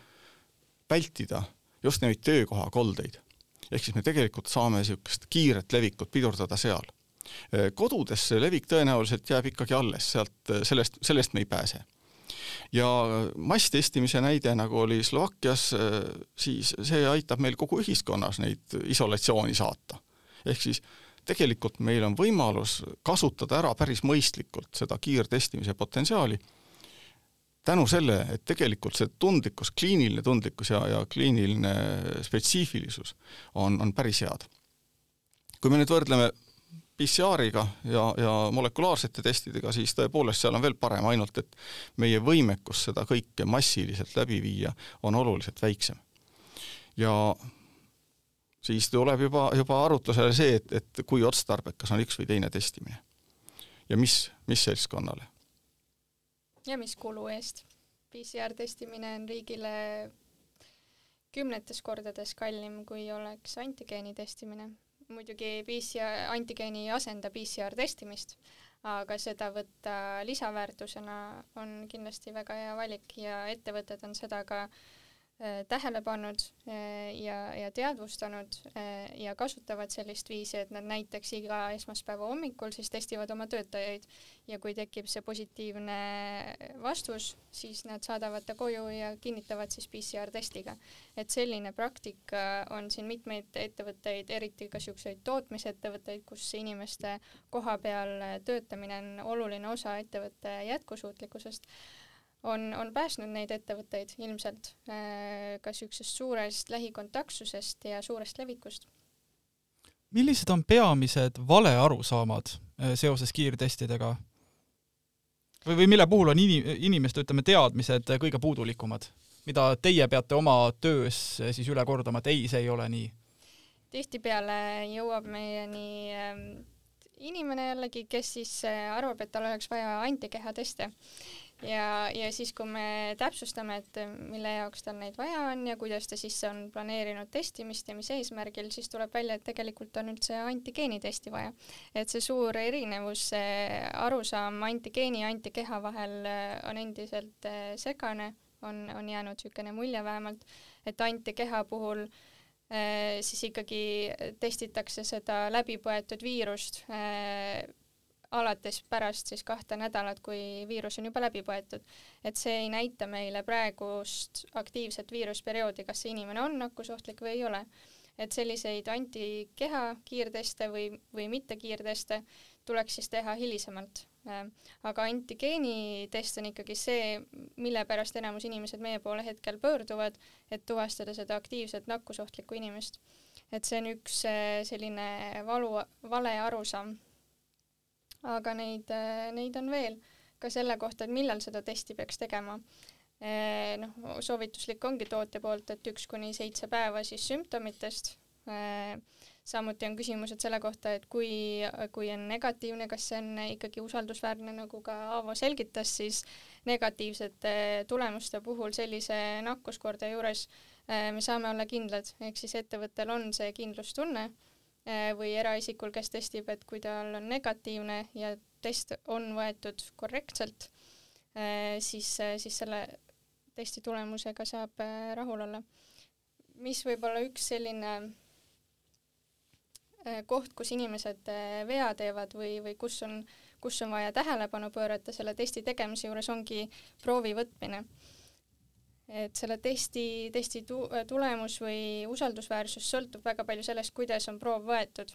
vältida 0.90 1.42
just 1.82 2.02
neid 2.02 2.20
töökohakoldeid. 2.22 3.18
Ehk 3.72 3.84
siis 3.84 3.96
me 3.96 4.04
tegelikult 4.04 4.50
saame 4.50 4.82
niisugust 4.82 5.26
kiiret 5.32 5.72
levikut 5.72 6.10
pidurdada 6.12 6.58
seal. 6.60 6.84
kodudes 7.74 8.28
see 8.28 8.40
levik 8.42 8.66
tõenäoliselt 8.68 9.30
jääb 9.30 9.52
ikkagi 9.52 9.74
alles, 9.78 10.08
sealt, 10.12 10.54
sellest, 10.66 10.98
sellest 11.02 11.34
me 11.34 11.44
ei 11.44 11.48
pääse. 11.48 11.84
ja 12.72 12.88
masstestimise 13.36 14.20
näide, 14.20 14.54
nagu 14.54 14.78
oli 14.78 15.02
Slovakkias, 15.04 15.70
siis 16.36 16.74
see 16.82 17.06
aitab 17.08 17.40
meil 17.40 17.56
kogu 17.56 17.80
ühiskonnas 17.80 18.40
neid 18.42 18.80
isolatsiooni 18.84 19.54
saata. 19.54 20.00
ehk 20.46 20.60
siis 20.60 20.82
tegelikult 21.24 21.78
meil 21.78 22.04
on 22.04 22.16
võimalus 22.18 22.82
kasutada 23.02 23.60
ära 23.60 23.74
päris 23.78 24.02
mõistlikult 24.02 24.74
seda 24.74 24.98
kiirtestimise 24.98 25.74
potentsiaali 25.74 26.38
tänu 27.64 27.86
selle, 27.86 28.18
et 28.34 28.44
tegelikult 28.44 28.96
see 28.98 29.10
tundlikkus, 29.18 29.70
kliiniline 29.78 30.22
tundlikkus 30.22 30.72
ja, 30.74 30.82
ja 30.88 31.02
kliiniline 31.06 31.74
spetsiifilisus 32.26 33.14
on, 33.54 33.80
on 33.82 33.92
päris 33.94 34.22
head. 34.26 34.48
kui 35.60 35.70
me 35.70 35.78
nüüd 35.78 35.90
võrdleme 35.94 36.32
PCR-iga 36.98 37.66
ja, 37.84 38.02
ja 38.18 38.32
molekulaarsete 38.52 39.22
testidega, 39.22 39.72
siis 39.72 39.94
tõepoolest 39.94 40.42
seal 40.42 40.58
on 40.58 40.62
veel 40.62 40.74
parem, 40.74 41.06
ainult 41.06 41.38
et 41.38 41.56
meie 42.02 42.20
võimekus 42.20 42.84
seda 42.88 43.06
kõike 43.08 43.46
massiliselt 43.46 44.14
läbi 44.16 44.42
viia 44.42 44.74
on 45.02 45.14
oluliselt 45.14 45.62
väiksem. 45.62 45.96
ja 46.96 47.14
siis 48.62 48.90
tuleb 48.90 49.20
juba, 49.20 49.50
juba 49.56 49.84
arutlusele 49.84 50.32
see, 50.34 50.58
et, 50.58 50.72
et 50.72 51.06
kui 51.06 51.22
otstarbekas 51.22 51.94
on 51.94 52.02
üks 52.02 52.18
või 52.18 52.26
teine 52.26 52.50
testimine. 52.50 52.98
ja 53.88 53.96
mis, 53.96 54.30
mis 54.46 54.64
seltskonnale 54.64 55.31
ja 56.66 56.78
mis 56.78 56.96
kulu 56.96 57.26
eest. 57.32 57.64
PCR 58.12 58.52
testimine 58.56 59.14
on 59.16 59.28
riigile 59.28 59.72
kümnetes 61.32 61.80
kordades 61.82 62.34
kallim, 62.36 62.82
kui 62.84 63.06
oleks 63.12 63.56
antigeeni 63.58 64.14
testimine. 64.14 64.70
muidugi 65.12 65.64
PCR, 65.68 66.26
antigeeni 66.32 66.86
ei 66.86 66.90
asenda 66.94 67.28
PCR 67.30 67.74
testimist, 67.76 68.36
aga 68.88 69.18
seda 69.20 69.50
võtta 69.52 69.94
lisaväärtusena 70.24 71.16
on 71.60 71.74
kindlasti 71.92 72.32
väga 72.32 72.56
hea 72.56 72.76
valik 72.76 73.16
ja 73.20 73.42
ettevõtted 73.52 74.04
on 74.08 74.14
seda 74.16 74.40
ka 74.48 74.62
äh, 74.64 75.01
tähele 75.68 76.02
pannud 76.02 76.38
äh, 76.68 77.10
ja, 77.18 77.54
ja 77.54 77.70
teadvustanud 77.70 78.54
äh, 78.76 79.10
ja 79.18 79.34
kasutavad 79.34 79.90
sellist 79.90 80.28
viisi, 80.30 80.56
et 80.60 80.70
nad 80.70 80.86
näiteks 80.86 81.32
iga 81.34 81.58
esmaspäeva 81.74 82.28
hommikul 82.30 82.70
siis 82.70 82.90
testivad 82.90 83.30
oma 83.34 83.48
töötajaid 83.50 84.06
ja 84.46 84.58
kui 84.62 84.74
tekib 84.74 85.08
see 85.10 85.22
positiivne 85.26 85.96
vastus, 86.82 87.32
siis 87.50 87.82
nad 87.88 88.06
saadavad 88.06 88.46
ta 88.46 88.54
koju 88.54 88.86
ja 88.94 89.16
kinnitavad 89.20 89.74
siis 89.74 89.88
PCR 89.88 90.30
testiga. 90.30 90.76
et 91.16 91.30
selline 91.30 91.72
praktika 91.72 92.66
on 92.70 92.90
siin 92.90 93.06
mitmeid 93.06 93.50
ettevõtteid, 93.54 94.30
eriti 94.30 94.68
ka 94.68 94.78
niisuguseid 94.78 95.24
tootmisettevõtteid, 95.24 96.22
kus 96.26 96.54
inimeste 96.54 97.18
koha 97.50 97.78
peal 97.78 98.14
töötamine 98.44 98.98
on 98.98 99.26
oluline 99.34 99.68
osa 99.68 99.98
ettevõtte 99.98 100.54
jätkusuutlikkusest 100.70 101.66
on, 102.42 102.74
on 102.74 102.90
päästnud 102.94 103.30
neid 103.30 103.52
ettevõtteid 103.54 104.16
ilmselt 104.18 104.72
äh, 104.90 105.60
ka 105.62 105.72
niisugusest 105.72 106.18
suurest 106.18 106.72
lähikontaktsusest 106.72 107.84
ja 107.90 108.02
suurest 108.02 108.38
levikust. 108.38 108.88
millised 110.10 110.50
on 110.50 110.64
peamised 110.64 111.38
valearusaamad 111.48 112.54
äh, 112.54 112.94
seoses 112.94 113.32
kiirtestidega? 113.32 114.16
või, 115.66 115.76
või 115.76 115.86
mille 115.86 116.06
puhul 116.06 116.34
on 116.34 116.38
ini-, 116.38 116.76
inimeste, 116.78 117.22
ütleme, 117.22 117.42
teadmised 117.42 118.10
kõige 118.18 118.40
puudulikumad, 118.40 119.06
mida 119.46 119.76
teie 119.76 120.08
peate 120.08 120.34
oma 120.34 120.72
töös 120.80 121.40
äh, 121.40 121.54
siis 121.54 121.68
üle 121.68 121.84
kordama, 121.86 122.18
et 122.18 122.32
ei, 122.34 122.48
see 122.48 122.66
ei 122.66 122.70
ole 122.70 122.88
nii? 122.88 123.10
tihtipeale 123.92 124.86
jõuab 124.88 125.26
meieni 125.28 126.14
ähm, 126.16 126.44
inimene 127.20 127.66
jällegi, 127.68 128.06
kes 128.08 128.30
siis 128.38 128.52
arvab, 128.64 129.20
et 129.20 129.30
tal 129.30 129.44
oleks 129.44 129.68
vaja 129.70 129.98
antikehateste 130.00 130.88
ja, 131.66 132.10
ja 132.14 132.30
siis, 132.34 132.52
kui 132.56 132.66
me 132.68 133.14
täpsustame, 133.20 133.78
et 133.82 134.00
mille 134.18 134.54
jaoks 134.56 134.84
tal 134.86 134.96
neid 134.98 135.16
vaja 135.18 135.46
on 135.52 135.64
ja 135.68 135.76
kuidas 135.80 136.08
ta 136.10 136.18
siis 136.18 136.36
on 136.48 136.64
planeerinud 136.74 137.30
testimist 137.32 137.88
ja 137.88 137.96
mis 137.98 138.10
eesmärgil, 138.14 138.70
siis 138.74 138.90
tuleb 138.92 139.12
välja, 139.14 139.38
et 139.38 139.46
tegelikult 139.46 139.96
on 140.00 140.12
üldse 140.14 140.38
antigeenitesti 140.42 141.32
vaja. 141.34 141.52
et 141.94 142.12
see 142.12 142.24
suur 142.24 142.56
erinevus, 142.58 143.28
see 143.32 143.80
arusaam 144.06 144.62
antigeeni 144.68 145.22
ja 145.22 145.30
antikeha 145.32 145.82
vahel 145.84 146.18
äh, 146.26 146.58
on 146.70 146.80
endiselt 146.80 147.48
äh, 147.48 147.74
segane, 147.80 148.34
on, 148.62 148.84
on 148.94 149.08
jäänud 149.08 149.38
niisugune 149.38 149.72
mulje 149.74 150.04
vähemalt, 150.04 150.44
et 150.86 151.00
antikeha 151.00 151.64
puhul 151.64 152.06
siis 153.20 153.42
ikkagi 153.50 153.82
testitakse 154.40 155.02
seda 155.04 155.50
läbipõetud 155.52 156.22
viirust 156.24 156.78
alates 158.32 158.82
pärast 158.90 159.26
siis 159.26 159.44
kahte 159.44 159.76
nädalat, 159.76 160.20
kui 160.24 160.64
viirus 160.68 160.98
on 160.98 161.08
juba 161.10 161.20
läbi 161.20 161.42
põetud. 161.46 161.82
et 162.24 162.36
see 162.36 162.62
ei 162.64 162.68
näita 162.72 163.06
meile 163.06 163.42
praegust 163.42 164.44
aktiivset 164.54 165.12
viirusperioodi, 165.12 165.84
kas 165.84 166.02
see 166.02 166.14
inimene 166.14 166.40
on 166.42 166.58
nakkusohtlik 166.58 167.20
või 167.20 167.36
ei 167.36 167.44
ole. 167.44 167.66
et 168.18 168.32
selliseid 168.32 168.88
antikeha 168.88 169.96
kiirteste 170.04 170.68
või, 170.68 170.88
või 171.14 171.28
mitte 171.28 171.56
kiirteste 171.56 172.22
tuleks 172.64 172.94
siis 172.94 173.08
teha 173.08 173.34
hilisemalt. 173.34 174.06
aga 174.82 175.02
antigeenitest 175.10 176.36
on 176.38 176.46
ikkagi 176.52 176.74
see, 176.78 177.06
mille 177.56 177.84
pärast 177.84 178.16
enamus 178.16 178.44
inimesed 178.46 178.80
meie 178.80 179.00
poole 179.02 179.24
hetkel 179.26 179.58
pöörduvad, 179.58 180.18
et 180.50 180.66
tuvastada 180.66 181.14
seda 181.14 181.36
aktiivset 181.36 181.86
nakkusohtlikku 181.86 182.54
inimest. 182.54 183.00
et 183.52 183.64
see 183.64 183.78
on 183.78 183.92
üks 183.96 184.24
eh, 184.24 184.64
selline 184.64 185.42
valu, 185.46 185.74
vale 186.10 186.38
arusaam 186.40 186.96
aga 188.22 188.54
neid, 188.54 188.90
äh, 188.94 189.30
neid 189.34 189.56
on 189.58 189.70
veel 189.72 189.98
ka 190.42 190.50
selle 190.50 190.76
kohta, 190.78 191.06
et 191.06 191.14
millal 191.14 191.42
seda 191.42 191.62
testi 191.62 191.94
peaks 191.98 192.18
tegema. 192.18 192.58
Äh, 193.22 193.78
noh, 193.78 194.18
soovituslik 194.24 194.82
ongi 194.84 195.06
tootja 195.10 195.40
poolt, 195.42 195.70
et 195.70 195.92
üks 195.92 196.08
kuni 196.10 196.32
seitse 196.34 196.68
päeva 196.70 197.04
siis 197.06 197.26
sümptomitest. 197.30 198.16
Äh, 198.50 198.96
samuti 199.46 199.86
on 199.86 199.94
küsimused 199.98 200.42
selle 200.42 200.58
kohta, 200.62 200.96
et 200.98 201.06
kui, 201.10 201.62
kui 201.94 202.10
on 202.14 202.26
negatiivne, 202.30 202.88
kas 202.90 203.08
see 203.10 203.20
on 203.22 203.38
ikkagi 203.52 203.82
usaldusväärne, 203.82 204.54
nagu 204.56 204.82
ka 204.82 204.96
Aavo 205.18 205.34
selgitas, 205.38 205.94
siis 205.98 206.22
negatiivsete 206.66 207.54
tulemuste 207.90 208.42
puhul 208.42 208.74
sellise 208.74 209.16
nakkuskordaja 209.46 210.14
juures 210.14 210.46
me 210.86 211.22
saame 211.22 211.46
olla 211.50 211.62
kindlad, 211.70 212.08
ehk 212.26 212.38
siis 212.38 212.56
ettevõttel 212.58 213.10
on 213.14 213.28
see 213.34 213.52
kindlustunne 213.54 214.24
või 215.18 215.34
eraisikul, 215.38 215.92
kes 215.94 216.10
testib, 216.10 216.48
et 216.50 216.64
kui 216.66 216.80
tal 216.82 217.14
on 217.14 217.28
negatiivne 217.30 217.98
ja 218.18 218.32
test 218.62 218.96
on 219.06 219.28
võetud 219.36 219.82
korrektselt, 219.96 220.70
äh, 221.36 221.78
siis, 221.78 222.08
äh, 222.20 222.34
siis 222.42 222.58
selle 222.58 222.86
testi 223.54 223.82
tulemusega 223.84 224.44
saab 224.48 224.82
rahul 225.14 225.46
olla. 225.46 225.62
mis 226.62 226.84
võib 226.86 227.04
olla 227.04 227.20
üks 227.24 227.48
selline 227.48 228.12
koht, 230.26 230.52
kus 230.54 230.70
inimesed 230.72 231.26
vea 231.66 231.88
teevad 231.98 232.34
või, 232.38 232.60
või 232.62 232.74
kus 232.78 233.00
on, 233.02 233.24
kus 233.60 233.80
on 233.82 233.90
vaja 233.90 234.12
tähelepanu 234.12 234.70
pöörata 234.70 235.12
selle 235.12 235.34
testi 235.34 235.62
tegemise 235.62 236.06
juures, 236.06 236.28
ongi 236.28 236.68
proovi 237.02 237.34
võtmine 237.34 237.82
et 239.08 239.36
selle 239.36 239.58
testi, 239.62 240.30
testi 240.34 240.62
tu-, 240.68 240.86
tulemus 241.08 241.58
või 241.62 242.04
usaldusväärsus 242.10 242.90
sõltub 242.94 243.24
väga 243.24 243.46
palju 243.48 243.64
sellest, 243.66 243.94
kuidas 243.96 244.28
on 244.32 244.38
proov 244.42 244.68
võetud. 244.68 245.12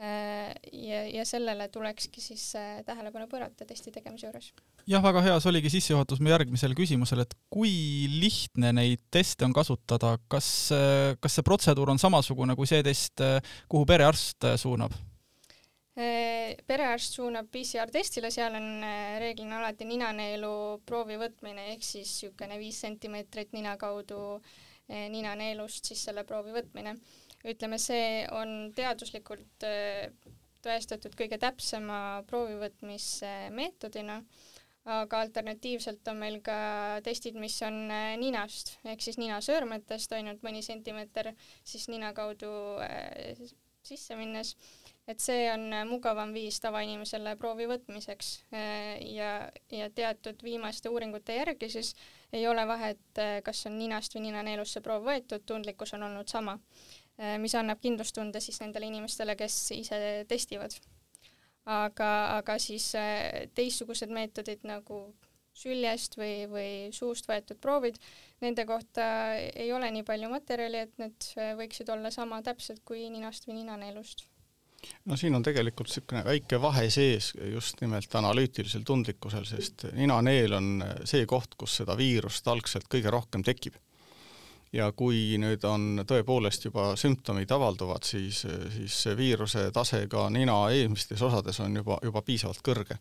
Äh, 0.00 0.54
ja, 0.72 1.02
ja 1.12 1.26
sellele 1.28 1.66
tulekski 1.68 2.22
siis 2.24 2.54
äh, 2.56 2.78
tähelepanu 2.86 3.26
pöörata 3.28 3.66
testi 3.68 3.92
tegemise 3.92 4.30
juures. 4.30 4.46
jah, 4.88 5.02
väga 5.04 5.20
hea, 5.26 5.34
see 5.36 5.50
oligi 5.50 5.74
sissejuhatus 5.74 6.22
mu 6.24 6.32
järgmisele 6.32 6.78
küsimusele, 6.78 7.26
et 7.28 7.36
kui 7.52 7.74
lihtne 8.08 8.72
neid 8.78 9.02
teste 9.12 9.44
on 9.44 9.52
kasutada, 9.52 10.14
kas, 10.32 10.48
kas 11.20 11.36
see 11.36 11.44
protseduur 11.44 11.92
on 11.92 12.00
samasugune 12.00 12.56
kui 12.56 12.70
see 12.70 12.80
test, 12.86 13.20
kuhu 13.68 13.84
perearst 13.92 14.48
suunab? 14.62 14.96
Äh, 16.00 16.56
perearst 16.64 17.16
suunab 17.18 17.50
PCR-testile, 17.52 18.30
seal 18.32 18.54
on 18.56 18.84
äh, 18.86 19.18
reeglina 19.20 19.58
alati 19.58 19.84
ninaneelu 19.84 20.52
proovi 20.88 21.18
võtmine 21.20 21.66
ehk 21.74 21.84
siis 21.84 22.12
niisugune 22.22 22.56
viis 22.62 22.78
sentimeetrit 22.80 23.52
nina 23.52 23.74
kaudu 23.80 24.20
äh, 24.38 25.10
ninaneelust 25.12 25.90
siis 25.90 26.06
selle 26.08 26.24
proovi 26.24 26.54
võtmine. 26.56 26.94
ütleme, 27.52 27.76
see 27.82 28.24
on 28.36 28.70
teaduslikult 28.76 29.66
tõestatud 30.64 31.16
kõige 31.18 31.38
täpsema 31.40 32.00
proovivõtmismeetodina, 32.28 34.20
aga 34.96 35.22
alternatiivselt 35.24 36.08
on 36.12 36.20
meil 36.22 36.40
ka 36.44 36.58
testid, 37.04 37.36
mis 37.40 37.56
on 37.66 37.88
ninast 38.20 38.78
ehk 38.84 39.04
siis 39.04 39.20
ninasöörmetest 39.20 40.12
ainult 40.16 40.44
mõni 40.46 40.62
sentimeeter 40.64 41.34
siis 41.64 41.88
nina 41.92 42.12
kaudu 42.16 42.52
sisse 43.84 44.16
minnes 44.16 44.54
et 45.08 45.20
see 45.22 45.46
on 45.50 45.68
mugavam 45.88 46.32
viis 46.34 46.60
tavainimesele 46.62 47.34
proovi 47.40 47.66
võtmiseks 47.70 48.28
ja, 49.10 49.30
ja 49.72 49.88
teatud 49.94 50.42
viimaste 50.44 50.92
uuringute 50.92 51.34
järgi 51.40 51.70
siis 51.72 51.94
ei 52.32 52.46
ole 52.46 52.66
vahet, 52.68 53.22
kas 53.44 53.64
on 53.66 53.78
ninast 53.78 54.14
või 54.14 54.28
ninaneelust 54.28 54.76
see 54.76 54.84
proov 54.84 55.06
võetud, 55.08 55.42
tundlikkus 55.46 55.94
on 55.96 56.06
olnud 56.06 56.30
sama, 56.30 56.56
mis 57.42 57.56
annab 57.58 57.80
kindlustunde 57.82 58.40
siis 58.40 58.60
nendele 58.62 58.86
inimestele, 58.86 59.36
kes 59.36 59.56
ise 59.76 60.00
testivad. 60.28 60.76
aga, 61.70 62.10
aga 62.38 62.58
siis 62.58 62.92
teistsugused 63.54 64.10
meetodid 64.10 64.62
nagu 64.64 65.02
süljest 65.54 66.16
või, 66.16 66.46
või 66.48 66.70
suust 66.94 67.28
võetud 67.28 67.58
proovid, 67.60 67.98
nende 68.40 68.64
kohta 68.66 69.04
ei 69.36 69.72
ole 69.72 69.90
nii 69.90 70.06
palju 70.06 70.30
materjali, 70.30 70.84
et 70.86 70.98
need 71.02 71.30
võiksid 71.58 71.90
olla 71.92 72.10
sama 72.14 72.40
täpsed 72.42 72.80
kui 72.84 73.08
ninast 73.10 73.46
või 73.48 73.60
ninaneelust. 73.60 74.24
No 75.04 75.16
siin 75.16 75.34
on 75.36 75.44
tegelikult 75.44 75.90
niisugune 75.90 76.24
väike 76.24 76.60
vahe 76.62 76.86
sees 76.90 77.32
just 77.52 77.80
nimelt 77.84 78.14
analüütilisel 78.14 78.84
tundlikkusel, 78.86 79.44
sest 79.48 79.86
ninaneel 79.92 80.56
on 80.56 80.72
see 81.04 81.26
koht, 81.28 81.54
kus 81.60 81.80
seda 81.82 81.96
viirust 81.98 82.48
algselt 82.48 82.88
kõige 82.92 83.12
rohkem 83.12 83.44
tekib 83.46 83.76
ja 84.72 84.90
kui 84.96 85.38
nüüd 85.42 85.64
on 85.66 86.04
tõepoolest 86.06 86.68
juba 86.68 86.90
sümptomid 86.98 87.50
avalduvad, 87.54 88.06
siis, 88.06 88.44
siis 88.74 88.98
see 89.04 89.16
viiruse 89.18 89.66
tase 89.74 90.04
ka 90.10 90.28
nina 90.30 90.56
eelmistes 90.70 91.22
osades 91.26 91.58
on 91.64 91.80
juba, 91.80 91.98
juba 92.06 92.22
piisavalt 92.22 92.62
kõrge. 92.66 92.98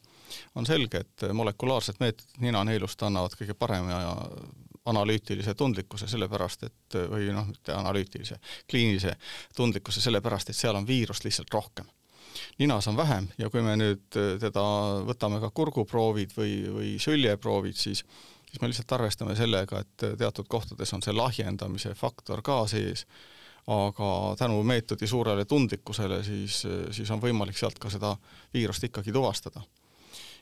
on 0.55 0.65
selge, 0.65 1.03
et 1.05 1.27
molekulaarsed 1.33 1.99
meetodid 1.99 2.41
ninaneelust 2.41 3.03
annavad 3.03 3.37
kõige 3.37 3.53
parema 3.53 4.01
analüütilise 4.85 5.53
tundlikkuse, 5.53 6.07
sellepärast 6.07 6.63
et, 6.69 6.97
või 7.11 7.29
noh, 7.35 7.47
mitte 7.49 7.75
analüütilise, 7.75 8.39
kliinilise 8.69 9.15
tundlikkuse, 9.55 10.01
sellepärast 10.01 10.49
et 10.49 10.57
seal 10.57 10.79
on 10.79 10.87
viirust 10.87 11.27
lihtsalt 11.27 11.53
rohkem 11.53 11.89
ninas 12.59 12.87
on 12.87 12.95
vähem 12.95 13.25
ja 13.41 13.49
kui 13.49 13.61
me 13.65 13.73
nüüd 13.75 14.15
teda 14.39 14.63
võtame 15.03 15.39
ka 15.41 15.49
kurguproovid 15.51 16.35
või, 16.37 16.51
või 16.71 16.91
süljeproovid, 17.01 17.75
siis 17.75 18.03
siis 18.49 18.61
me 18.61 18.69
lihtsalt 18.69 18.91
arvestame 18.97 19.35
sellega, 19.37 19.83
et 19.83 20.05
teatud 20.17 20.47
kohtades 20.49 20.93
on 20.93 21.03
see 21.05 21.13
lahjendamise 21.13 21.93
faktor 21.97 22.41
ka 22.45 22.63
sees, 22.69 23.05
aga 23.69 24.09
tänu 24.39 24.61
meetodi 24.65 25.07
suurele 25.07 25.45
tundlikkusele 25.45 26.23
siis, 26.25 26.63
siis 26.95 27.11
on 27.13 27.21
võimalik 27.21 27.57
sealt 27.57 27.77
ka 27.79 27.91
seda 27.93 28.15
viirust 28.53 28.87
ikkagi 28.89 29.13
tuvastada. 29.13 29.61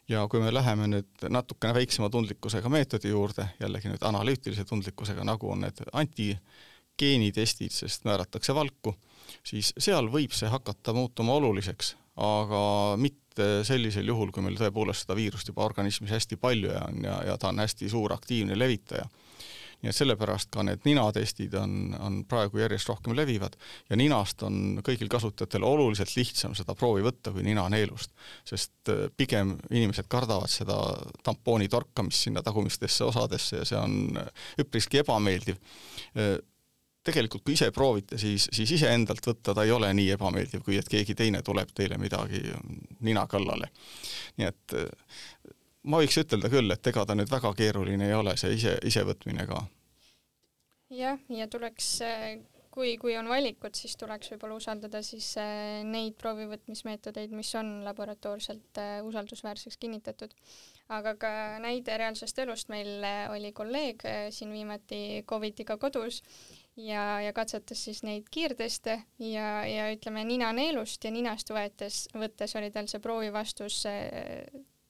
Ja 0.07 0.23
kui 0.31 0.39
me 0.41 0.53
läheme 0.53 0.87
nüüd 0.91 1.27
natukene 1.29 1.75
väiksema 1.75 2.09
tundlikkusega 2.09 2.69
meetodi 2.71 3.11
juurde, 3.11 3.49
jällegi 3.59 3.91
nüüd 3.91 4.03
analüütilise 4.07 4.65
tundlikkusega, 4.67 5.25
nagu 5.27 5.51
on 5.51 5.65
need 5.65 5.81
antigeenitestid, 5.91 7.73
sest 7.75 8.07
määratakse 8.07 8.55
valku, 8.55 8.95
siis 9.43 9.73
seal 9.77 10.09
võib 10.13 10.35
see 10.35 10.49
hakata 10.51 10.95
muutuma 10.95 11.35
oluliseks, 11.41 11.95
aga 12.23 12.61
mitte 13.01 13.63
sellisel 13.67 14.07
juhul, 14.07 14.31
kui 14.33 14.45
meil 14.45 14.57
tõepoolest 14.59 15.05
seda 15.05 15.17
viirust 15.19 15.51
juba 15.51 15.65
organismis 15.67 16.13
hästi 16.15 16.39
palju 16.41 16.71
ja 16.71 16.85
on 16.87 17.03
ja, 17.05 17.19
ja 17.31 17.37
ta 17.37 17.51
on 17.51 17.59
hästi 17.61 17.89
suur 17.91 18.15
aktiivne 18.15 18.57
levitaja. 18.57 19.05
Et 19.83 19.95
sellepärast 19.95 20.49
ka 20.53 20.63
need 20.65 20.85
ninatestid 20.87 21.53
on, 21.59 21.93
on 22.01 22.19
praegu 22.29 22.61
järjest 22.63 22.89
rohkem 22.89 23.15
levivad 23.17 23.55
ja 23.89 23.99
ninast 23.99 24.41
on 24.47 24.81
kõigil 24.85 25.09
kasutajatel 25.11 25.65
oluliselt 25.67 26.15
lihtsam 26.17 26.55
seda 26.57 26.75
proovi 26.75 27.05
võtta 27.05 27.33
kui 27.35 27.45
ninaneelust, 27.45 28.13
sest 28.47 28.91
äh, 28.93 29.07
pigem 29.17 29.55
inimesed 29.69 30.09
kardavad 30.09 30.51
seda 30.51 30.77
tampooni 31.23 31.69
torkamist 31.69 32.27
sinna 32.27 32.43
tagumistesse 32.45 33.05
osadesse 33.07 33.61
ja 33.61 33.69
see 33.69 33.79
on 33.79 34.21
üpriski 34.61 35.03
ebameeldiv 35.03 35.59
äh, 36.17 36.37
tegelikult 37.07 37.45
kui 37.45 37.55
ise 37.55 37.69
proovite, 37.75 38.17
siis, 38.19 38.49
siis 38.53 38.71
iseendalt 38.75 39.23
võtta 39.29 39.55
ta 39.55 39.63
ei 39.63 39.71
ole 39.71 39.89
nii 39.95 40.09
ebameeldiv, 40.17 40.63
kui 40.65 40.79
et 40.79 40.89
keegi 40.91 41.15
teine 41.15 41.41
tuleb 41.45 41.71
teile 41.75 41.99
midagi 42.01 42.41
nina 43.07 43.23
kallale. 43.31 43.71
nii 44.37 44.49
et 44.49 44.75
äh, 44.75 45.53
ma 45.87 46.01
võiks 46.01 46.19
ütelda 46.21 46.51
küll, 46.51 46.71
et 46.73 46.91
ega 46.91 47.05
ta 47.07 47.15
nüüd 47.17 47.31
väga 47.31 47.53
keeruline 47.57 48.09
ei 48.09 48.17
ole, 48.17 48.35
see 48.39 48.57
ise, 48.57 48.77
isevõtmine 48.87 49.47
ka. 49.49 49.63
jah, 50.93 51.19
ja 51.33 51.47
tuleks 51.51 51.89
äh, 52.05 52.27
kui, 52.73 52.93
kui 53.01 53.15
on 53.19 53.29
valikud, 53.31 53.75
siis 53.75 53.95
tuleks 53.99 54.31
võib-olla 54.33 54.59
usaldada 54.59 55.01
siis 55.05 55.29
äh, 55.41 55.81
neid 55.87 56.17
proovivõtmismeetodeid, 56.21 57.33
mis 57.35 57.53
on 57.59 57.81
laboratoorselt 57.87 58.81
usaldusväärseks 59.07 59.79
kinnitatud. 59.81 60.35
aga 60.89 61.15
ka 61.19 61.31
näide 61.63 61.97
reaalsest 61.99 62.39
elust, 62.39 62.69
meil 62.71 63.03
oli 63.33 63.51
kolleeg 63.51 64.05
siin 64.31 64.53
viimati 64.55 65.23
Covidiga 65.27 65.77
kodus 65.77 66.21
ja, 66.77 67.19
ja 67.21 67.33
katsetas 67.33 67.83
siis 67.83 68.03
neid 68.03 68.29
kiirteste 68.31 69.01
ja, 69.19 69.49
ja 69.67 69.91
ütleme, 69.91 70.23
ninaneelust 70.27 71.03
ja 71.03 71.11
ninast 71.11 71.51
võetes, 71.51 72.05
võttes 72.15 72.55
oli 72.55 72.71
tal 72.71 72.87
see 72.87 73.03
proovivastus 73.03 73.83